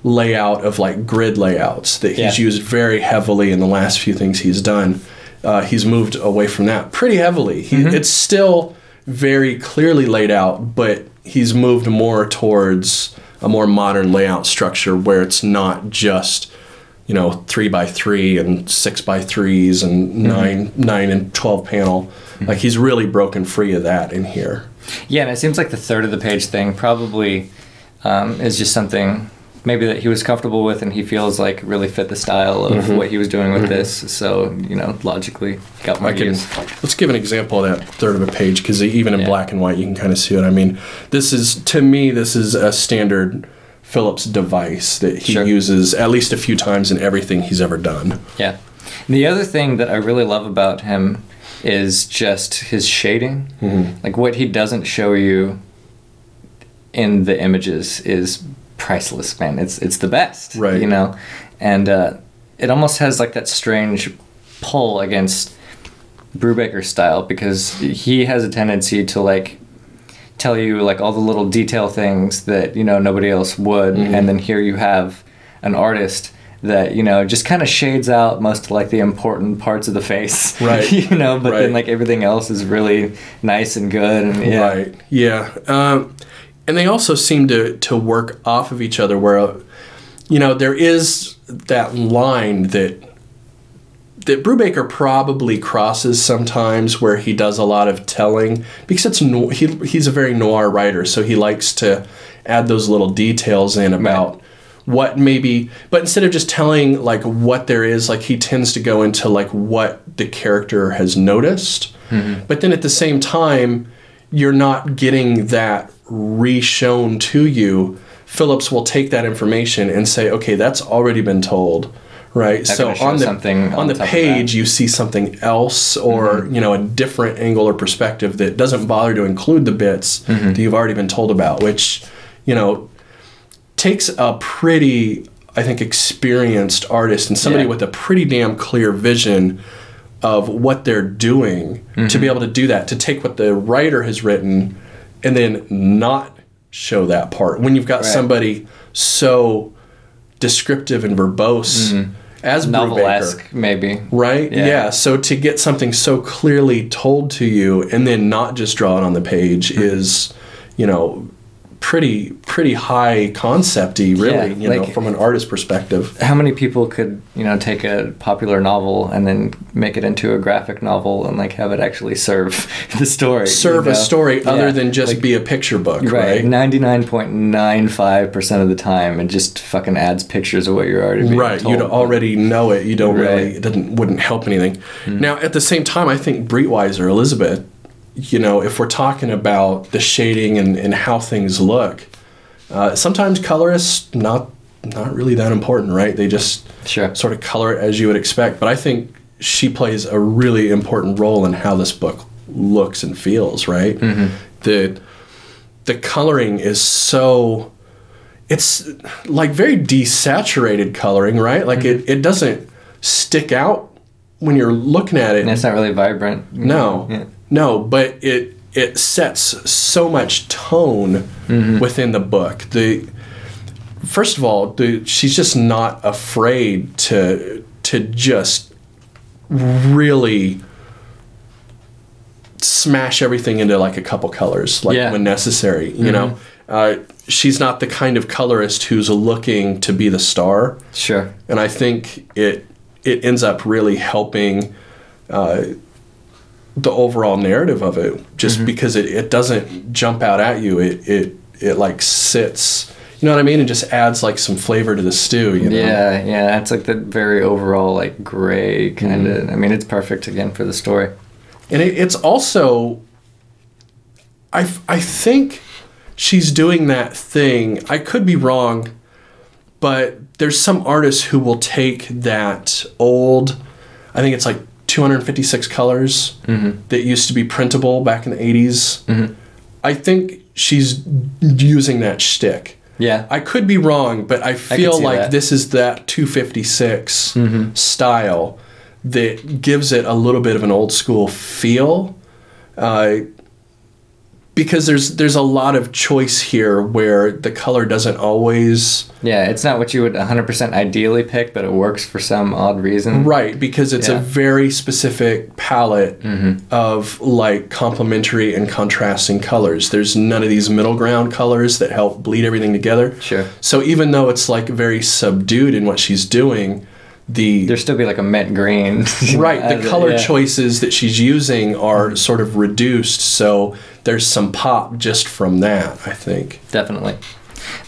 layout 0.02 0.64
of 0.64 0.78
like 0.78 1.06
grid 1.06 1.36
layouts 1.36 1.98
that 1.98 2.10
he's 2.16 2.38
Yeah. 2.38 2.44
used 2.44 2.62
very 2.62 3.00
heavily 3.00 3.52
in 3.52 3.60
the 3.60 3.66
last 3.66 3.98
few 4.00 4.14
things 4.14 4.40
he's 4.40 4.62
done. 4.62 5.00
uh, 5.42 5.62
he's 5.62 5.86
moved 5.86 6.16
away 6.16 6.46
from 6.46 6.66
that 6.66 6.92
pretty 6.92 7.16
heavily. 7.16 7.62
He, 7.62 7.76
It's 7.82 8.10
still 8.10 8.76
very 9.06 9.58
clearly 9.58 10.04
laid 10.04 10.30
out, 10.30 10.74
but 10.74 11.06
he's 11.24 11.54
moved 11.54 11.86
more 11.86 12.26
towards 12.28 13.16
a 13.40 13.48
more 13.48 13.66
modern 13.66 14.12
layout 14.12 14.46
structure 14.46 14.94
where 14.94 15.22
it's 15.22 15.42
not 15.42 15.88
just 15.88 16.49
you 17.10 17.14
know 17.18 17.32
three 17.48 17.68
by 17.68 17.86
three 17.86 18.38
and 18.38 18.70
six 18.70 19.00
by 19.00 19.20
threes 19.20 19.82
and 19.82 20.22
nine 20.22 20.70
nine 20.76 21.10
and 21.10 21.34
twelve 21.34 21.66
panel. 21.66 22.08
Like 22.40 22.58
he's 22.58 22.78
really 22.78 23.04
broken 23.06 23.44
free 23.44 23.74
of 23.74 23.82
that 23.82 24.12
in 24.12 24.24
here. 24.24 24.68
Yeah, 25.08 25.22
and 25.22 25.30
it 25.32 25.36
seems 25.38 25.58
like 25.58 25.70
the 25.70 25.76
third 25.88 26.04
of 26.04 26.12
the 26.12 26.18
page 26.18 26.46
thing 26.46 26.72
probably 26.72 27.50
um, 28.04 28.40
is 28.40 28.56
just 28.58 28.72
something 28.72 29.28
maybe 29.64 29.84
that 29.86 29.98
he 29.98 30.08
was 30.08 30.22
comfortable 30.22 30.62
with 30.64 30.80
and 30.82 30.92
he 30.92 31.02
feels 31.02 31.38
like 31.40 31.60
really 31.64 31.88
fit 31.88 32.08
the 32.08 32.16
style 32.16 32.64
of 32.64 32.72
Mm-hmm. 32.84 32.96
what 32.96 33.08
he 33.10 33.18
was 33.18 33.28
doing 33.28 33.52
with 33.52 33.68
this. 33.68 34.10
So, 34.10 34.52
you 34.70 34.76
know, 34.76 34.96
logically 35.02 35.58
got 35.84 36.00
more 36.00 36.10
I 36.10 36.14
can, 36.14 36.28
use. 36.28 36.46
let's 36.82 36.94
give 36.94 37.10
an 37.10 37.16
example 37.16 37.62
of 37.64 37.78
that 37.78 37.86
third 37.96 38.16
of 38.16 38.22
a 38.26 38.32
page 38.32 38.62
because 38.62 38.82
even 38.82 39.12
in 39.14 39.20
Yeah. 39.20 39.26
black 39.26 39.52
and 39.52 39.60
white 39.60 39.76
you 39.76 39.84
can 39.84 39.94
kind 39.96 40.12
of 40.12 40.18
see 40.18 40.34
it. 40.36 40.44
I 40.44 40.50
mean, 40.50 40.78
this 41.10 41.32
is 41.34 41.56
to 41.64 41.82
me 41.82 42.10
this 42.12 42.34
is 42.36 42.54
a 42.54 42.72
standard 42.72 43.46
Phillips 43.90 44.24
device 44.24 44.98
that 45.00 45.18
he 45.24 45.32
Sure. 45.32 45.44
uses 45.44 45.94
at 45.94 46.10
least 46.10 46.32
a 46.32 46.36
few 46.36 46.56
times 46.56 46.92
in 46.92 46.98
everything 46.98 47.42
he's 47.42 47.60
ever 47.60 47.76
done. 47.76 48.20
Yeah. 48.38 48.56
The 49.08 49.26
other 49.26 49.42
thing 49.44 49.78
that 49.78 49.90
I 49.90 49.96
really 49.96 50.24
love 50.24 50.46
about 50.46 50.82
him 50.82 51.22
is 51.64 52.04
just 52.06 52.54
his 52.70 52.86
shading. 52.86 53.52
Mm-hmm. 53.60 53.98
Like 54.04 54.16
what 54.16 54.36
he 54.36 54.46
doesn't 54.46 54.84
show 54.84 55.12
you 55.14 55.58
in 56.92 57.24
the 57.24 57.40
images 57.40 58.00
is 58.02 58.42
priceless, 58.78 59.38
man. 59.40 59.58
It's 59.58 59.78
it's 59.78 59.98
the 59.98 60.08
best, 60.08 60.54
Right. 60.54 60.80
You 60.80 60.86
know, 60.86 61.16
and 61.60 61.88
uh, 61.88 62.14
it 62.58 62.70
almost 62.70 62.98
has 62.98 63.18
like 63.20 63.32
that 63.32 63.48
strange 63.48 64.12
pull 64.60 65.00
against 65.00 65.52
Brubaker 66.38 66.84
style 66.84 67.22
because 67.24 67.74
he 67.80 68.24
has 68.26 68.44
a 68.44 68.48
tendency 68.48 69.04
to 69.06 69.20
like 69.20 69.58
tell 70.40 70.56
you 70.58 70.82
like 70.82 71.00
all 71.00 71.12
the 71.12 71.20
little 71.20 71.48
detail 71.48 71.88
things 71.88 72.44
that 72.46 72.74
you 72.74 72.82
know 72.84 72.98
nobody 72.98 73.30
else 73.30 73.58
would 73.58 73.94
Mm-hmm. 73.94 74.14
and 74.14 74.28
then 74.28 74.38
here 74.38 74.58
you 74.60 74.76
have 74.76 75.22
an 75.62 75.74
artist 75.74 76.32
that 76.62 76.94
you 76.94 77.02
know 77.02 77.24
just 77.24 77.44
kind 77.46 77.62
of 77.62 77.68
shades 77.68 78.08
out 78.08 78.42
most 78.42 78.70
like 78.70 78.90
the 78.90 78.98
important 78.98 79.58
parts 79.60 79.88
of 79.88 79.94
the 79.94 80.00
face 80.02 80.60
Right. 80.70 80.90
you 80.92 81.16
know 81.16 81.38
but 81.38 81.50
then 81.52 81.72
like 81.72 81.88
everything 81.88 82.24
else 82.24 82.50
is 82.50 82.64
really 82.64 83.16
nice 83.42 83.76
and 83.76 83.90
good 83.90 84.24
and 84.24 84.44
yeah 84.44 84.60
Right. 84.68 84.94
Yeah. 85.10 85.52
Um, 85.68 86.14
and 86.66 86.76
they 86.76 86.86
also 86.86 87.14
seem 87.14 87.48
to 87.48 87.76
to 87.78 87.96
work 87.96 88.40
off 88.44 88.72
of 88.72 88.80
each 88.82 89.00
other 89.00 89.18
where 89.18 89.54
you 90.28 90.38
know 90.38 90.54
there 90.54 90.74
is 90.74 91.36
that 91.48 91.94
line 91.94 92.64
that 92.68 93.09
that 94.26 94.42
Brubaker 94.42 94.88
probably 94.88 95.58
crosses 95.58 96.22
sometimes 96.22 97.00
where 97.00 97.16
he 97.16 97.32
does 97.32 97.58
a 97.58 97.64
lot 97.64 97.88
of 97.88 98.06
telling 98.06 98.64
because 98.86 99.06
it's 99.06 99.22
no, 99.22 99.48
he 99.48 99.66
he's 99.86 100.06
a 100.06 100.12
very 100.12 100.34
noir 100.34 100.68
writer 100.68 101.04
so 101.04 101.22
he 101.22 101.36
likes 101.36 101.74
to 101.76 102.06
add 102.46 102.68
those 102.68 102.88
little 102.88 103.10
details 103.10 103.76
in 103.76 103.92
about 103.94 104.40
what 104.84 105.18
maybe 105.18 105.70
but 105.90 106.00
instead 106.00 106.24
of 106.24 106.30
just 106.30 106.48
telling 106.48 107.02
like 107.02 107.22
what 107.22 107.66
there 107.66 107.84
is 107.84 108.08
like 108.08 108.22
he 108.22 108.36
tends 108.36 108.72
to 108.72 108.80
go 108.80 109.02
into 109.02 109.28
like 109.28 109.48
what 109.50 110.02
the 110.16 110.26
character 110.26 110.90
has 110.92 111.16
noticed. 111.16 111.94
Mm-hmm. 112.10 112.46
But 112.46 112.60
then 112.60 112.72
at 112.72 112.82
the 112.82 112.90
same 112.90 113.20
time 113.20 113.90
you're 114.32 114.52
not 114.52 114.96
getting 114.96 115.46
that 115.46 115.92
re-shown 116.06 117.18
to 117.18 117.46
you. 117.46 117.98
Phillips 118.26 118.70
will 118.70 118.84
take 118.84 119.10
that 119.10 119.24
information 119.24 119.88
and 119.90 120.08
say 120.08 120.30
okay 120.30 120.56
that's 120.56 120.82
already 120.82 121.20
been 121.20 121.42
told 121.42 121.94
right 122.32 122.64
They're 122.64 122.76
so 122.76 122.88
on 123.00 123.16
the 123.16 123.24
something 123.24 123.72
on 123.72 123.80
on 123.80 123.86
the 123.88 123.94
page 123.94 124.54
you 124.54 124.64
see 124.64 124.86
something 124.86 125.36
else 125.40 125.96
or 125.96 126.46
you 126.50 126.60
know 126.60 126.72
a 126.74 126.78
different 126.78 127.38
angle 127.38 127.66
or 127.68 127.74
perspective 127.74 128.38
that 128.38 128.56
doesn't 128.56 128.86
bother 128.86 129.14
to 129.14 129.24
include 129.24 129.64
the 129.64 129.72
bits 129.72 130.20
that 130.20 130.56
you've 130.58 130.74
already 130.74 130.94
been 130.94 131.08
told 131.08 131.30
about 131.30 131.62
which 131.62 132.04
you 132.44 132.54
know 132.54 132.88
takes 133.76 134.08
a 134.16 134.36
pretty 134.40 135.28
i 135.56 135.62
think 135.62 135.80
experienced 135.80 136.84
artist 136.90 137.30
and 137.30 137.36
somebody 137.38 137.64
Yeah. 137.64 137.70
with 137.70 137.82
a 137.82 137.88
pretty 137.88 138.24
damn 138.24 138.54
clear 138.56 138.92
vision 138.92 139.58
of 140.22 140.48
what 140.48 140.84
they're 140.84 141.02
doing 141.02 141.84
to 142.08 142.18
be 142.18 142.26
able 142.28 142.40
to 142.40 142.46
do 142.46 142.66
that 142.68 142.86
to 142.88 142.96
take 142.96 143.24
what 143.24 143.38
the 143.38 143.54
writer 143.54 144.02
has 144.04 144.22
written 144.22 144.76
and 145.24 145.34
then 145.36 145.66
not 145.68 146.38
show 146.70 147.04
that 147.06 147.30
part. 147.30 147.60
When 147.60 147.74
you've 147.74 147.86
got 147.86 148.02
Right. 148.02 148.12
somebody 148.12 148.66
so 148.92 149.72
descriptive 150.38 151.04
and 151.04 151.16
verbose 151.16 152.08
as 152.42 152.66
Brubaker. 152.66 152.70
novel-esque 152.70 153.52
maybe 153.52 154.00
Right? 154.10 154.50
Yeah. 154.52 154.66
Yeah. 154.66 154.90
So 154.90 155.16
to 155.16 155.36
get 155.36 155.58
something 155.60 155.92
so 155.92 156.20
clearly 156.20 156.88
told 156.88 157.30
to 157.32 157.44
you 157.44 157.88
and 157.90 158.06
then 158.06 158.28
not 158.28 158.54
just 158.54 158.76
draw 158.76 158.98
it 158.98 159.04
on 159.04 159.12
the 159.12 159.20
page 159.20 159.72
Hmm. 159.74 159.82
is, 159.82 160.32
you 160.76 160.86
know, 160.86 161.28
pretty 161.80 162.30
pretty 162.46 162.74
high 162.74 163.30
concepty, 163.34 164.14
really, 164.14 164.34
Yeah, 164.34 164.44
you 164.46 164.68
know, 164.68 164.84
from 164.84 165.06
an 165.06 165.14
artist 165.16 165.48
perspective. 165.48 166.16
how 166.20 166.34
many 166.34 166.52
people 166.52 166.86
could 166.86 167.20
you 167.34 167.42
know 167.42 167.58
take 167.58 167.84
a 167.84 168.14
popular 168.18 168.60
novel 168.60 169.08
and 169.10 169.26
then 169.26 169.54
make 169.72 169.96
it 169.96 170.04
into 170.04 170.34
a 170.34 170.38
graphic 170.38 170.82
novel 170.82 171.26
and 171.26 171.38
like 171.38 171.52
have 171.54 171.72
it 171.72 171.80
actually 171.80 172.14
serve 172.14 172.68
the 172.98 173.06
story 173.06 173.46
Serve 173.46 173.86
you 173.86 173.92
a 173.92 173.94
know? 173.94 173.98
story 174.00 174.44
other 174.44 174.70
than 174.72 174.92
just 174.92 175.14
like- 175.14 175.22
be 175.22 175.34
a 175.34 175.40
picture 175.40 175.78
book, 175.78 176.02
Right, 176.02 176.44
ninety 176.44 176.78
nine 176.78 177.02
point 177.04 177.32
nine 177.32 177.88
five 177.88 178.30
percent 178.32 178.62
of 178.62 178.68
the 178.68 178.74
time, 178.76 179.18
it 179.18 179.28
just 179.28 179.58
fucking 179.58 179.96
adds 179.96 180.22
pictures 180.22 180.68
of 180.68 180.74
what 180.74 180.86
you're 180.86 181.02
already 181.04 181.34
Right, 181.34 181.60
told. 181.60 181.72
you'd 181.78 181.82
already 181.82 182.36
know 182.36 182.70
it. 182.72 182.86
You 182.86 182.94
don't 182.96 183.14
really. 183.16 183.34
Right. 183.44 183.50
Hmm. 183.52 183.56
It 183.56 183.62
doesn't 183.62 183.96
wouldn't 183.96 184.20
help 184.20 184.46
anything. 184.46 184.82
Now, 185.06 185.36
at 185.38 185.52
the 185.54 185.60
same 185.60 185.82
time, 185.84 186.08
I 186.08 186.16
think 186.18 186.48
Breitweiser 186.48 187.08
Elizabeth. 187.08 187.64
You 188.20 188.38
know, 188.38 188.62
if 188.62 188.78
we're 188.78 188.86
talking 188.88 189.30
about 189.30 189.90
the 189.92 190.00
shading 190.00 190.58
and, 190.58 190.76
and 190.76 190.94
how 190.94 191.18
things 191.18 191.60
look, 191.60 192.06
uh, 192.70 192.94
sometimes 192.94 193.38
colorists 193.38 194.14
not 194.14 194.50
not 194.84 195.14
really 195.14 195.34
that 195.34 195.52
important, 195.52 195.92
right? 195.92 196.16
They 196.16 196.26
just 196.28 196.66
Sure. 196.86 197.14
sort 197.14 197.32
of 197.34 197.40
color 197.40 197.74
it 197.74 197.78
as 197.82 198.00
you 198.00 198.06
would 198.06 198.16
expect. 198.16 198.58
But 198.58 198.68
I 198.70 198.76
think 198.76 199.14
she 199.38 199.68
plays 199.68 200.06
a 200.06 200.18
really 200.18 200.70
important 200.70 201.18
role 201.18 201.44
in 201.44 201.52
how 201.52 201.74
this 201.76 201.92
book 201.92 202.24
looks 202.48 203.02
and 203.02 203.16
feels, 203.16 203.68
right? 203.68 203.98
Mm-hmm. 203.98 204.34
The 204.62 205.00
the 205.84 205.94
coloring 205.96 206.58
is 206.60 206.80
so 206.80 207.72
it's 208.48 208.88
like 209.26 209.50
very 209.50 209.76
desaturated 209.76 210.94
coloring, 210.94 211.38
right? 211.38 211.66
Like 211.66 211.84
it, 211.84 212.08
it 212.08 212.22
doesn't 212.22 212.68
stick 213.00 213.52
out 213.52 213.96
when 214.40 214.56
you're 214.56 214.72
looking 214.72 215.18
at 215.18 215.36
it. 215.36 215.42
And 215.42 215.50
it's 215.50 215.62
not 215.62 215.72
really 215.74 215.92
vibrant. 215.92 216.52
No, 216.52 217.06
Yeah. 217.10 217.24
No, 217.50 217.78
but 217.80 218.22
it 218.22 218.56
it 218.72 218.98
sets 218.98 219.68
so 219.70 220.08
much 220.08 220.48
tone 220.48 221.28
Mm-hmm. 221.48 221.80
within 221.80 222.12
the 222.12 222.20
book. 222.20 222.58
The 222.70 223.08
first 224.06 224.38
of 224.38 224.44
all, 224.44 224.68
the, 224.72 225.04
she's 225.04 225.34
just 225.34 225.56
not 225.56 226.00
afraid 226.04 226.96
to 226.98 227.64
to 227.82 227.98
just 228.00 228.72
really 229.48 230.60
smash 232.58 233.22
everything 233.22 233.58
into 233.58 233.76
like 233.78 233.96
a 233.96 234.02
couple 234.02 234.28
colors, 234.28 234.84
like 234.84 234.96
Yeah. 234.96 235.04
Mm-hmm. 235.04 235.12
when 235.12 235.24
necessary. 235.24 235.90
You 235.92 236.12
know, 236.12 236.38
uh, 236.68 236.96
she's 237.26 237.58
not 237.58 237.80
the 237.80 237.86
kind 237.86 238.16
of 238.16 238.28
colorist 238.28 238.84
who's 238.84 239.10
looking 239.10 239.80
to 239.80 239.92
be 239.92 240.08
the 240.08 240.18
star 240.18 240.78
Sure. 240.92 241.34
and 241.48 241.58
I 241.58 241.68
think 241.68 242.30
it 242.36 242.66
it 243.02 243.24
ends 243.24 243.42
up 243.42 243.64
really 243.64 243.96
helping 243.96 244.74
uh, 245.30 245.62
the 246.76 246.90
overall 246.90 247.36
narrative 247.36 247.82
of 247.82 247.98
it, 247.98 248.24
just 248.36 248.56
Mm-hmm. 248.56 248.66
because 248.66 248.96
it, 248.96 249.06
it 249.06 249.30
doesn't 249.30 249.92
jump 249.92 250.22
out 250.22 250.40
at 250.40 250.60
you. 250.62 250.78
It 250.78 251.08
it 251.08 251.36
it 251.60 251.74
like 251.76 252.00
sits, 252.02 252.94
you 253.20 253.26
know 253.26 253.32
what 253.34 253.40
I 253.40 253.42
mean, 253.42 253.60
It 253.60 253.66
just 253.66 253.92
adds 253.92 254.22
like 254.22 254.38
some 254.38 254.56
flavor 254.56 254.96
to 254.96 255.02
the 255.02 255.12
stew. 255.12 255.56
You 255.56 255.68
know? 255.70 255.76
Yeah, 255.76 256.24
yeah. 256.24 256.58
It's 256.58 256.70
like 256.70 256.84
the 256.84 256.94
very 256.94 257.42
overall 257.42 257.94
like 257.94 258.22
gray 258.24 258.92
kind 258.92 259.26
of. 259.26 259.42
Mm-hmm. 259.44 259.50
I 259.52 259.56
mean, 259.56 259.72
it's 259.72 259.84
perfect 259.84 260.26
again 260.28 260.52
for 260.52 260.64
the 260.64 260.72
story. 260.72 261.10
and 261.70 261.82
it, 261.82 261.98
it's 261.98 262.14
also 262.16 263.00
I, 264.52 264.62
I 264.88 264.98
think 265.00 265.60
she's 266.16 266.50
doing 266.52 266.86
that 266.88 267.16
thing 267.16 267.78
i 267.88 267.96
could 267.96 268.26
be 268.26 268.36
wrong 268.36 268.90
but 269.80 270.18
there's 270.38 270.60
some 270.60 270.86
artists 270.86 271.24
who 271.24 271.38
will 271.38 271.58
take 271.58 272.08
that 272.08 272.84
old 272.98 273.56
i 274.14 274.20
think 274.20 274.34
it's 274.34 274.44
like 274.44 274.58
256 274.90 275.68
colors 275.68 276.36
mm-hmm. 276.42 276.80
that 276.88 277.02
used 277.02 277.28
to 277.28 277.34
be 277.34 277.44
printable 277.44 278.02
back 278.02 278.26
in 278.26 278.32
the 278.32 278.38
80s 278.38 279.04
mm-hmm. 279.04 279.34
i 279.84 279.94
think 279.94 280.42
she's 280.54 281.06
using 281.40 282.00
that 282.00 282.20
shtick 282.20 282.76
Yeah. 283.00 283.26
I 283.30 283.40
could 283.40 283.66
be 283.66 283.78
wrong, 283.78 284.26
but 284.26 284.42
I 284.44 284.54
feel 284.54 284.98
see 284.98 285.04
like 285.04 285.18
that. 285.18 285.30
this 285.30 285.50
is 285.52 285.70
that 285.70 286.06
256 286.06 287.32
mm-hmm. 287.32 287.74
style 287.74 288.58
that 289.02 289.62
gives 289.62 289.90
it 289.90 290.04
a 290.04 290.12
little 290.12 290.42
bit 290.42 290.54
of 290.54 290.62
an 290.62 290.70
old 290.70 290.92
school 290.92 291.26
feel. 291.26 292.14
Uh, 292.76 293.20
because 294.64 294.86
there's 294.86 295.16
there's 295.16 295.36
a 295.36 295.42
lot 295.42 295.74
of 295.74 295.92
choice 295.92 296.40
here 296.40 296.82
where 296.82 297.32
the 297.32 297.50
color 297.50 297.84
doesn't 297.84 298.16
always 298.16 299.10
Yeah, 299.22 299.44
it's 299.50 299.64
not 299.64 299.78
what 299.78 299.92
you 299.94 300.02
would 300.02 300.14
100% 300.14 300.72
ideally 300.72 301.22
pick, 301.22 301.52
but 301.54 301.64
it 301.64 301.72
works 301.72 302.04
for 302.04 302.18
some 302.18 302.52
odd 302.54 302.80
reason. 302.82 303.24
right 303.24 303.58
because 303.58 303.92
it's 303.92 304.08
a 304.08 304.18
very 304.18 304.70
specific 304.70 305.56
palette 305.56 306.20
Mm-hmm. 306.20 306.58
of 306.70 307.20
like 307.20 307.70
complementary 307.70 308.54
and 308.54 308.68
contrasting 308.68 309.40
colors. 309.40 309.90
There's 309.90 310.14
none 310.16 310.42
of 310.42 310.48
these 310.48 310.68
middle 310.70 310.96
ground 310.96 311.32
colors 311.32 311.78
that 311.78 311.90
help 311.90 312.22
bleed 312.22 312.44
everything 312.44 312.72
together. 312.72 313.18
Sure. 313.20 313.46
So 313.60 313.82
even 313.82 314.10
though 314.10 314.28
it's 314.28 314.48
like 314.48 314.68
very 314.68 315.02
subdued 315.02 315.74
in 315.74 315.84
what 315.86 315.98
she's 315.98 316.24
doing, 316.26 316.86
the 317.34 317.66
There'd 317.66 317.78
still 317.78 317.96
be 317.96 318.04
like 318.06 318.18
a 318.18 318.22
mint 318.22 318.54
green. 318.54 319.04
right 319.36 319.62
the 319.76 319.88
color 319.88 320.10
yeah. 320.12 320.16
choices 320.18 320.80
that 320.80 320.92
she's 320.92 321.18
using 321.20 321.76
are 321.76 322.16
sort 322.16 322.40
of 322.40 322.56
reduced 322.56 323.20
so 323.20 323.76
there's 324.04 324.26
some 324.26 324.50
pop 324.52 324.96
just 324.96 325.28
from 325.28 325.60
that 325.60 325.86
i 326.06 326.12
think 326.14 326.60
Definitely. 326.70 327.16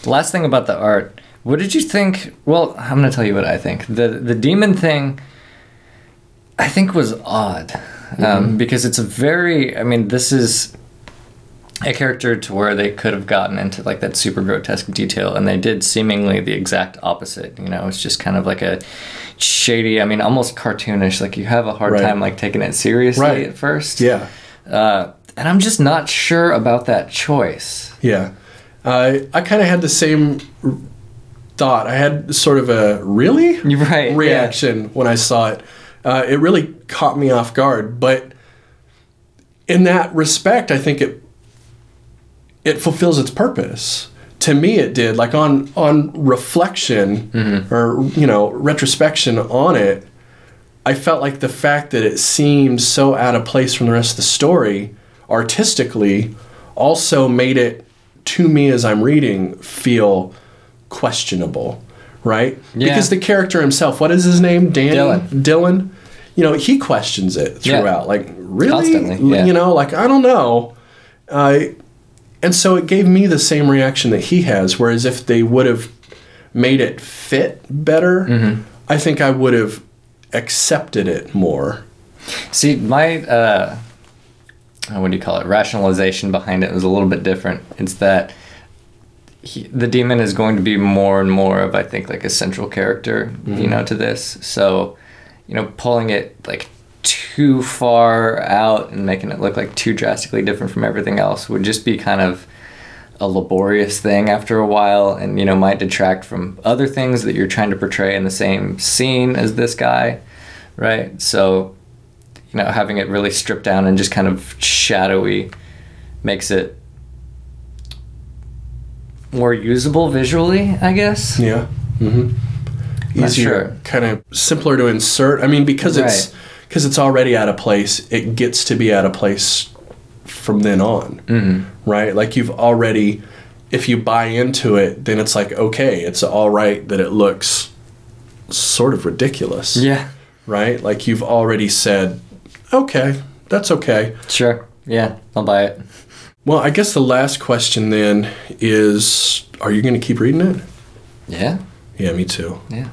The 0.03 0.09
last 0.09 0.31
thing 0.31 0.45
about 0.45 0.67
the 0.67 0.77
art, 0.77 1.19
what 1.43 1.57
did 1.59 1.73
you 1.73 1.81
think? 1.81 2.35
Well, 2.45 2.75
I'm 2.77 2.97
gonna 2.99 3.11
tell 3.11 3.25
you 3.25 3.33
what 3.33 3.43
I 3.45 3.57
think. 3.57 3.85
The 3.87 4.07
the 4.07 4.35
demon 4.35 4.73
thing, 4.75 5.19
I 6.59 6.67
think 6.69 6.93
was 6.93 7.13
odd, 7.25 7.69
Mm-hmm. 8.13 8.23
um, 8.25 8.57
because 8.57 8.85
it's 8.85 8.99
a 8.99 9.03
very. 9.03 9.75
I 9.75 9.81
mean, 9.83 10.09
this 10.09 10.31
is 10.31 10.77
a 11.85 11.93
character 11.93 12.35
to 12.35 12.53
where 12.53 12.75
they 12.75 12.91
could 12.91 13.13
have 13.13 13.25
gotten 13.27 13.57
into 13.57 13.81
like 13.83 13.99
that 14.01 14.15
super 14.15 14.41
grotesque 14.41 14.87
detail, 14.91 15.35
and 15.35 15.47
they 15.47 15.57
did 15.57 15.83
seemingly 15.83 16.39
the 16.39 16.53
exact 16.53 16.97
opposite. 17.03 17.57
You 17.59 17.67
know, 17.69 17.87
it's 17.87 18.01
just 18.01 18.19
kind 18.19 18.37
of 18.37 18.45
like 18.45 18.61
a 18.61 18.79
shady. 19.37 19.99
I 20.01 20.05
mean, 20.05 20.21
almost 20.21 20.55
cartoonish. 20.55 21.19
Like 21.19 21.35
you 21.35 21.45
have 21.45 21.67
a 21.67 21.73
hard 21.73 21.93
Right. 21.93 22.01
time 22.01 22.19
like 22.19 22.37
taking 22.37 22.61
it 22.61 22.73
seriously 22.75 23.25
Right. 23.25 23.47
at 23.47 23.55
first. 23.57 23.99
yeah 23.99 24.27
Uh, 24.69 25.11
and 25.35 25.47
I'm 25.47 25.59
just 25.59 25.79
not 25.79 26.07
sure 26.07 26.51
about 26.51 26.85
that 26.85 27.09
choice. 27.09 27.91
yeah 28.01 28.31
uh, 28.85 29.17
i 29.33 29.41
kind 29.41 29.61
of 29.61 29.67
had 29.67 29.81
the 29.81 29.87
same 29.89 30.39
thought 31.57 31.87
i 31.87 31.95
had 31.95 32.35
sort 32.35 32.57
of 32.57 32.69
a 32.69 33.01
really 33.03 33.59
right. 33.75 34.11
yeah. 34.11 34.15
reaction 34.17 34.89
when 34.93 35.07
i 35.07 35.15
saw 35.15 35.47
it 35.49 35.61
uh, 36.05 36.23
it 36.27 36.35
really 36.39 36.67
caught 36.89 37.17
me 37.17 37.31
off 37.31 37.53
guard 37.53 37.99
but 37.99 38.33
in 39.69 39.83
that 39.85 40.13
respect 40.13 40.69
i 40.69 40.77
think 40.77 40.99
it 41.01 41.22
it 42.65 42.79
fulfills 42.81 43.19
its 43.19 43.29
purpose 43.31 44.09
to 44.39 44.53
me 44.53 44.75
it 44.79 44.93
did 44.93 45.15
like 45.15 45.33
on 45.33 45.71
on 45.75 46.11
reflection 46.25 47.29
or 47.71 48.03
you 48.15 48.27
know 48.27 48.49
retrospection 48.51 49.37
on 49.39 49.75
it 49.75 50.05
i 50.85 50.93
felt 50.93 51.21
like 51.21 51.39
the 51.39 51.49
fact 51.49 51.91
that 51.91 52.03
it 52.03 52.17
seemed 52.19 52.81
so 52.81 53.15
out 53.15 53.35
of 53.35 53.45
place 53.45 53.73
from 53.73 53.87
the 53.87 53.93
rest 53.93 54.11
of 54.11 54.17
the 54.17 54.21
story 54.23 54.93
artistically 55.29 56.35
also 56.75 57.27
made 57.27 57.57
it 57.57 57.85
to 58.25 58.47
me 58.47 58.69
as 58.69 58.83
i'm 58.85 59.01
reading 59.01 59.55
feel 59.59 60.33
questionable 60.89 61.81
right 62.23 62.57
Yeah. 62.75 62.89
because 62.89 63.09
the 63.09 63.17
character 63.17 63.59
himself 63.61 63.99
what 63.99 64.11
is 64.11 64.23
his 64.23 64.39
name 64.41 64.69
danny 64.71 64.95
Dylan. 64.95 65.27
dylan 65.43 65.89
you 66.35 66.43
know 66.43 66.53
he 66.53 66.77
questions 66.77 67.35
it 67.37 67.57
throughout 67.59 68.01
Yeah. 68.03 68.13
like 68.13 68.27
really 68.37 68.93
Constantly, 68.93 69.37
yeah. 69.37 69.45
you 69.45 69.53
know 69.53 69.73
like 69.73 69.93
i 69.93 70.07
don't 70.07 70.21
know 70.21 70.75
uh, 71.29 71.59
and 72.43 72.53
so 72.53 72.75
it 72.75 72.85
gave 72.85 73.07
me 73.07 73.25
the 73.25 73.39
same 73.39 73.71
reaction 73.71 74.11
that 74.11 74.25
he 74.25 74.43
has. 74.43 74.77
Whereas 74.77 75.05
if 75.05 75.25
they 75.25 75.41
would 75.41 75.65
have 75.65 75.89
made 76.53 76.79
it 76.81 77.01
fit 77.01 77.63
better, 77.69 78.25
Mm-hmm. 78.29 78.61
I 78.89 78.97
think 78.97 79.21
I 79.21 79.31
would 79.31 79.53
have 79.53 79.81
accepted 80.33 81.07
it 81.07 81.33
more. 81.33 81.85
See, 82.51 82.75
my 82.75 83.23
uh, 83.23 83.77
what 84.91 85.09
do 85.09 85.17
you 85.17 85.23
call 85.23 85.39
it? 85.39 85.47
Rationalization 85.47 86.31
behind 86.31 86.63
it 86.63 86.73
was 86.73 86.83
a 86.83 86.89
little 86.89 87.07
bit 87.07 87.23
different. 87.23 87.61
It's 87.77 87.95
that 87.95 88.33
he, 89.41 89.63
the 89.67 89.87
demon 89.87 90.19
is 90.19 90.33
going 90.33 90.55
to 90.57 90.61
be 90.61 90.75
more 90.77 91.21
and 91.21 91.31
more 91.31 91.59
of, 91.61 91.75
I 91.75 91.83
think, 91.83 92.09
like 92.09 92.23
a 92.25 92.29
central 92.29 92.67
character, 92.67 93.33
you 93.45 93.67
know, 93.67 93.83
to 93.85 93.95
this. 93.95 94.37
So, 94.45 94.97
you 95.47 95.55
know, 95.55 95.71
pulling 95.77 96.09
it 96.09 96.35
like 96.47 96.67
too 97.03 97.61
far 97.61 98.41
out 98.41 98.91
and 98.91 99.05
making 99.05 99.31
it 99.31 99.39
look 99.39 99.57
like 99.57 99.75
too 99.75 99.93
drastically 99.93 100.41
different 100.41 100.71
from 100.71 100.83
everything 100.83 101.19
else 101.19 101.49
would 101.49 101.63
just 101.63 101.83
be 101.83 101.97
kind 101.97 102.21
of 102.21 102.47
a 103.19 103.27
laborious 103.27 103.99
thing 103.99 104.29
after 104.29 104.57
a 104.57 104.65
while 104.65 105.11
and 105.13 105.37
you 105.37 105.45
know 105.45 105.55
might 105.55 105.79
detract 105.79 106.25
from 106.25 106.59
other 106.63 106.87
things 106.87 107.23
that 107.23 107.35
you're 107.35 107.47
trying 107.47 107.69
to 107.69 107.75
portray 107.75 108.15
in 108.15 108.23
the 108.23 108.31
same 108.31 108.79
scene 108.79 109.35
as 109.35 109.55
this 109.55 109.75
guy 109.75 110.19
right 110.77 111.21
so 111.21 111.75
you 112.51 112.57
know 112.57 112.65
having 112.65 112.97
it 112.97 113.07
really 113.07 113.31
stripped 113.31 113.63
down 113.63 113.85
and 113.85 113.97
just 113.97 114.11
kind 114.11 114.27
of 114.27 114.55
shadowy 114.59 115.51
makes 116.23 116.49
it 116.49 116.77
more 119.31 119.53
usable 119.53 120.09
visually 120.09 120.69
i 120.81 120.93
guess 120.93 121.39
Yeah. 121.39 121.67
Mm-hmm. 121.99 122.35
Easier, 123.23 123.47
sure. 123.47 123.77
kind 123.83 124.03
of 124.05 124.23
simpler 124.35 124.75
to 124.75 124.87
insert. 124.87 125.43
I 125.43 125.47
mean, 125.47 125.65
because 125.65 125.97
it's 125.97 126.33
Right. 126.33 126.35
Because 126.73 126.85
it's 126.85 126.97
already 126.97 127.37
out 127.37 127.47
of 127.49 127.55
place, 127.55 128.11
it 128.11 128.35
gets 128.35 128.65
to 128.65 128.75
be 128.75 128.91
out 128.91 129.05
of 129.05 129.13
place 129.13 129.69
from 130.25 130.61
then 130.61 130.81
on, 130.81 131.21
mm-hmm. 131.27 131.63
right? 131.87 132.15
Like 132.15 132.35
you've 132.35 132.49
already, 132.49 133.21
if 133.69 133.87
you 133.87 133.95
buy 133.97 134.25
into 134.25 134.75
it, 134.75 135.05
then 135.05 135.19
it's 135.19 135.35
like 135.35 135.51
okay, 135.51 136.01
it's 136.01 136.23
all 136.23 136.49
right 136.49 136.87
that 136.87 136.99
it 136.99 137.11
looks 137.11 137.71
sort 138.49 138.95
of 138.95 139.05
ridiculous. 139.05 139.77
yeah 139.77 140.09
right? 140.47 140.81
Like 140.81 141.05
you've 141.05 141.21
already 141.21 141.69
said, 141.69 142.19
okay, 142.73 143.21
that's 143.49 143.69
okay. 143.69 144.17
sure 144.27 144.67
yeah 144.87 145.17
i'll 145.35 145.43
buy 145.43 145.65
it 145.65 145.79
Well, 146.43 146.57
I 146.57 146.71
guess 146.71 146.93
the 146.95 147.01
last 147.01 147.39
question 147.39 147.91
then 147.91 148.31
is 148.59 149.45
are 149.61 149.71
you 149.71 149.83
going 149.83 149.93
to 149.93 149.99
keep 149.99 150.19
reading 150.19 150.41
it? 150.41 150.63
yeah 151.27 151.59
Yeah, 151.99 152.13
me 152.13 152.25
too. 152.25 152.59
yeah 152.69 152.89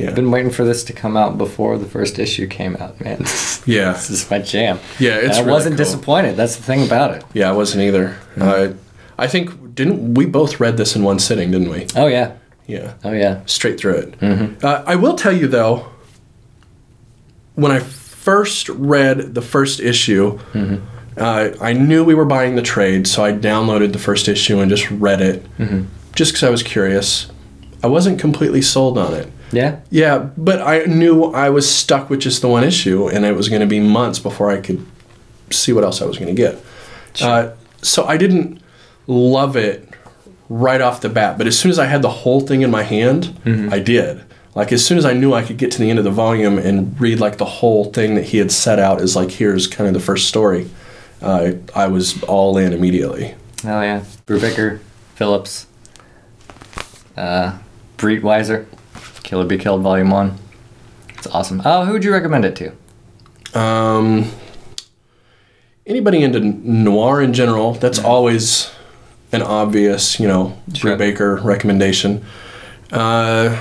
Yeah. 0.00 0.08
I've 0.08 0.14
been 0.14 0.30
waiting 0.30 0.50
for 0.50 0.64
this 0.64 0.82
to 0.84 0.92
come 0.92 1.16
out 1.16 1.36
before 1.38 1.76
the 1.78 1.86
first 1.86 2.18
issue 2.18 2.46
came 2.46 2.76
out, 2.76 3.00
man. 3.00 3.18
Yeah. 3.66 3.92
this 3.92 4.10
is 4.10 4.30
my 4.30 4.38
jam. 4.38 4.78
Yeah, 4.98 5.16
it's 5.16 5.24
And 5.24 5.32
I 5.32 5.38
really 5.40 5.50
wasn't 5.52 5.76
cool. 5.76 5.84
disappointed. 5.84 6.36
That's 6.36 6.56
the 6.56 6.62
thing 6.62 6.84
about 6.86 7.14
it. 7.16 7.24
Yeah, 7.34 7.48
I 7.50 7.52
wasn't 7.52 7.82
either. 7.84 8.16
Uh, 8.40 8.68
I 9.18 9.26
think 9.26 9.74
didn't 9.74 10.14
we 10.14 10.26
both 10.26 10.58
read 10.60 10.76
this 10.76 10.96
in 10.96 11.02
one 11.02 11.18
sitting, 11.18 11.50
didn't 11.50 11.70
we? 11.70 11.86
Oh 11.94 12.06
yeah, 12.06 12.32
Yeah. 12.66 12.94
oh 13.04 13.12
yeah. 13.12 13.40
Straight 13.46 13.78
through 13.78 13.96
it. 14.20 14.62
Uh, 14.64 14.82
I 14.86 14.96
will 14.96 15.14
tell 15.16 15.32
you 15.32 15.46
though, 15.48 15.86
when 17.54 17.72
I 17.72 17.80
first 17.80 18.68
read 18.70 19.34
the 19.34 19.42
first 19.42 19.80
issue, 19.80 20.38
uh, 21.16 21.50
I 21.60 21.72
knew 21.74 22.04
we 22.04 22.14
were 22.14 22.24
buying 22.24 22.54
the 22.56 22.62
trade, 22.62 23.06
so 23.06 23.24
I 23.24 23.32
downloaded 23.32 23.92
the 23.92 23.98
first 23.98 24.28
issue 24.28 24.60
and 24.60 24.70
just 24.70 24.90
read 24.90 25.20
it, 25.20 25.44
just 26.14 26.32
because 26.32 26.42
I 26.44 26.50
was 26.50 26.62
curious. 26.62 27.30
I 27.82 27.86
wasn't 27.88 28.18
completely 28.20 28.62
sold 28.62 28.96
on 28.98 29.14
it. 29.14 29.28
Yeah, 29.52 29.80
Yeah, 29.90 30.30
but 30.36 30.60
I 30.60 30.84
knew 30.84 31.24
I 31.24 31.50
was 31.50 31.68
stuck 31.68 32.08
with 32.08 32.20
just 32.20 32.40
the 32.40 32.48
one 32.48 32.64
issue, 32.64 33.08
and 33.08 33.24
it 33.24 33.34
was 33.34 33.48
going 33.48 33.60
to 33.60 33.66
be 33.66 33.80
months 33.80 34.18
before 34.18 34.50
I 34.50 34.60
could 34.60 34.84
see 35.50 35.72
what 35.72 35.82
else 35.84 36.00
I 36.00 36.06
was 36.06 36.18
going 36.18 36.34
to 36.34 36.40
get. 36.40 36.62
Uh, 37.20 37.50
so 37.82 38.04
I 38.04 38.16
didn't 38.16 38.60
love 39.06 39.56
it 39.56 39.88
right 40.48 40.80
off 40.80 41.00
the 41.00 41.08
bat, 41.08 41.38
but 41.38 41.46
as 41.46 41.58
soon 41.58 41.70
as 41.70 41.78
I 41.78 41.86
had 41.86 42.02
the 42.02 42.10
whole 42.10 42.40
thing 42.40 42.62
in 42.62 42.70
my 42.70 42.82
hand, 42.82 43.36
I 43.72 43.78
did. 43.80 44.24
Like 44.54 44.72
as 44.72 44.84
soon 44.84 44.98
as 44.98 45.04
I 45.04 45.12
knew 45.12 45.32
I 45.32 45.42
could 45.42 45.58
get 45.58 45.70
to 45.72 45.78
the 45.78 45.90
end 45.90 45.98
of 45.98 46.04
the 46.04 46.10
volume 46.10 46.58
and 46.58 47.00
read 47.00 47.20
like 47.20 47.38
the 47.38 47.44
whole 47.44 47.84
thing 47.92 48.16
that 48.16 48.24
he 48.24 48.38
had 48.38 48.50
set 48.50 48.78
out 48.78 49.00
as 49.00 49.14
like 49.14 49.30
here's 49.30 49.66
kind 49.66 49.86
of 49.86 49.94
the 49.94 50.00
first 50.00 50.28
story, 50.28 50.68
uh, 51.22 51.52
I 51.74 51.86
was 51.86 52.22
all 52.24 52.58
in 52.58 52.72
immediately. 52.72 53.34
oh 53.64 53.80
yeah. 53.80 54.04
Brubaker, 54.26 54.80
Phillips, 55.14 55.66
uh, 57.16 57.58
Breitweiser, 57.96 58.66
Kill 59.30 59.42
or 59.42 59.44
Be 59.44 59.58
Killed 59.58 59.80
Volume 59.82 60.10
One. 60.10 60.36
It's 61.16 61.28
awesome. 61.28 61.62
Oh, 61.64 61.84
who 61.84 61.92
would 61.92 62.02
you 62.02 62.12
recommend 62.12 62.44
it 62.44 62.56
to? 62.56 63.56
Um, 63.56 64.28
anybody 65.86 66.24
into 66.24 66.40
noir 66.40 67.22
in 67.22 67.32
general, 67.32 67.74
that's 67.74 68.00
always 68.00 68.72
an 69.30 69.40
obvious, 69.42 70.18
you 70.18 70.26
know, 70.26 70.58
Sure. 70.74 70.96
Baker 70.96 71.36
recommendation. 71.36 72.24
Uh, 72.90 73.56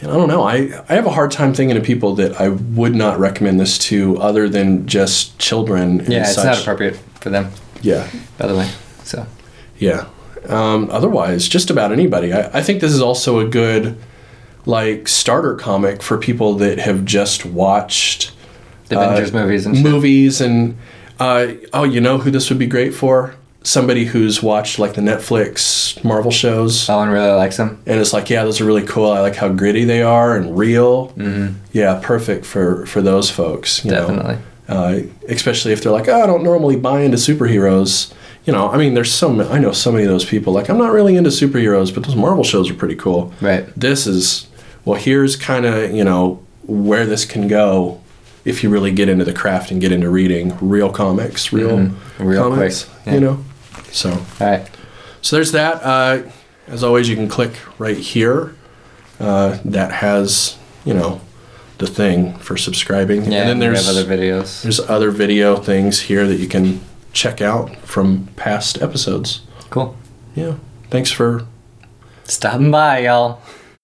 man, 0.00 0.10
I 0.10 0.14
don't 0.14 0.28
know. 0.28 0.44
I, 0.44 0.82
I 0.88 0.94
have 0.94 1.04
a 1.04 1.10
hard 1.10 1.30
time 1.30 1.52
thinking 1.52 1.76
of 1.76 1.82
people 1.84 2.14
that 2.14 2.40
I 2.40 2.48
would 2.48 2.94
not 2.94 3.18
recommend 3.18 3.60
this 3.60 3.76
to 3.80 4.16
other 4.16 4.48
than 4.48 4.86
just 4.86 5.38
children. 5.38 5.98
Yeah, 6.10 6.20
it's 6.22 6.36
such. 6.36 6.46
not 6.46 6.58
appropriate 6.62 6.96
for 7.20 7.28
them, 7.28 7.50
Yeah, 7.82 8.08
by 8.38 8.46
the 8.46 8.56
way. 8.56 8.70
So 9.04 9.26
yeah. 9.78 10.06
Um, 10.48 10.88
otherwise, 10.90 11.48
just 11.48 11.70
about 11.70 11.92
anybody. 11.92 12.32
I, 12.32 12.58
I 12.58 12.62
think 12.62 12.80
this 12.80 12.92
is 12.92 13.00
also 13.02 13.38
a 13.40 13.48
good, 13.48 13.96
like, 14.64 15.08
starter 15.08 15.54
comic 15.54 16.02
for 16.02 16.18
people 16.18 16.54
that 16.54 16.78
have 16.78 17.04
just 17.04 17.44
watched 17.46 18.32
the 18.88 19.00
Avengers 19.00 19.32
movies 19.32 19.66
and 19.66 19.76
shit. 19.76 19.84
movies 19.84 20.40
and 20.40 20.76
uh, 21.18 21.48
oh 21.72 21.82
you 21.82 22.00
know 22.00 22.18
who 22.18 22.30
this 22.30 22.48
would 22.50 22.58
be 22.58 22.66
great 22.66 22.94
for 22.94 23.34
somebody 23.64 24.04
who's 24.04 24.44
watched 24.44 24.78
like 24.78 24.94
the 24.94 25.00
netflix 25.00 26.02
marvel 26.04 26.30
shows 26.30 26.88
Owen 26.88 27.08
really 27.08 27.32
likes 27.32 27.56
them. 27.56 27.82
and 27.84 27.98
it's 27.98 28.12
like 28.12 28.30
yeah 28.30 28.44
those 28.44 28.60
are 28.60 28.64
really 28.64 28.84
cool 28.86 29.10
i 29.10 29.18
like 29.18 29.34
how 29.34 29.48
gritty 29.48 29.84
they 29.84 30.02
are 30.02 30.36
and 30.36 30.56
real 30.56 31.08
Mm-hmm. 31.16 31.54
yeah 31.72 31.98
perfect 32.00 32.46
for 32.46 32.86
for 32.86 33.02
those 33.02 33.28
folks 33.28 33.84
you 33.84 33.90
know. 33.90 34.06
Definitely. 34.06 34.38
uh, 34.68 35.00
especially 35.28 35.72
if 35.72 35.82
they're 35.82 35.90
like, 35.90 36.06
oh, 36.06 36.22
I 36.22 36.26
don't 36.26 36.44
normally 36.44 36.76
buy 36.76 37.00
into 37.00 37.16
superheroes. 37.16 38.12
You 38.46 38.52
know, 38.52 38.70
I 38.70 38.78
mean, 38.78 38.94
there's 38.94 39.12
so 39.12 39.28
ma- 39.32 39.48
I 39.50 39.58
know 39.58 39.72
so 39.72 39.90
many 39.90 40.04
of 40.04 40.10
those 40.10 40.24
people. 40.24 40.52
Like, 40.52 40.68
I'm 40.70 40.78
not 40.78 40.92
really 40.92 41.16
into 41.16 41.30
superheroes, 41.30 41.92
but 41.92 42.04
those 42.04 42.14
Marvel 42.16 42.44
shows 42.44 42.70
are 42.70 42.74
pretty 42.74 42.94
cool. 42.96 43.32
Right. 43.40 43.66
This 43.78 44.06
is 44.06 44.46
well, 44.84 44.98
here's 45.00 45.34
kind 45.36 45.66
of 45.66 45.92
you 45.92 46.04
know 46.04 46.40
where 46.62 47.06
this 47.06 47.24
can 47.24 47.48
go 47.48 48.00
if 48.44 48.62
you 48.62 48.70
really 48.70 48.92
get 48.92 49.08
into 49.08 49.24
the 49.24 49.32
craft 49.32 49.70
and 49.72 49.80
get 49.80 49.90
into 49.90 50.08
reading 50.08 50.56
real 50.60 50.90
comics, 50.90 51.52
real 51.52 51.70
Mhm. 51.78 51.94
Real 52.20 52.50
comics. 52.50 52.88
yeah. 53.04 53.14
You 53.14 53.20
know, 53.20 53.44
so. 53.90 54.10
All 54.10 54.18
right. 54.40 54.68
So 55.22 55.34
there's 55.36 55.50
that. 55.52 55.82
Uh, 55.82 56.22
as 56.68 56.84
always, 56.84 57.08
you 57.08 57.16
can 57.16 57.28
click 57.28 57.52
right 57.78 57.96
here. 57.96 58.54
Uh, 59.18 59.58
that 59.64 59.90
has, 59.92 60.56
you 60.84 60.92
know, 60.94 61.20
the 61.78 61.86
thing 61.86 62.34
for 62.38 62.56
subscribing. 62.56 63.24
Yeah. 63.32 63.40
and 63.40 63.48
then 63.48 63.58
there's 63.58 63.88
other 63.88 64.04
videos. 64.04 64.62
there's 64.62 64.78
other 64.78 65.10
video 65.10 65.56
things 65.56 66.00
here 66.02 66.26
that 66.28 66.36
you 66.38 66.46
can 66.46 66.80
check 67.16 67.40
out 67.40 67.74
from 67.76 68.26
past 68.36 68.80
episodes. 68.82 69.40
Cool. 69.70 69.96
Yeah. 70.34 70.56
Thanks 70.90 71.10
for 71.10 71.46
Stopping 72.24 72.72
by, 72.72 72.98
y'all. 73.00 73.40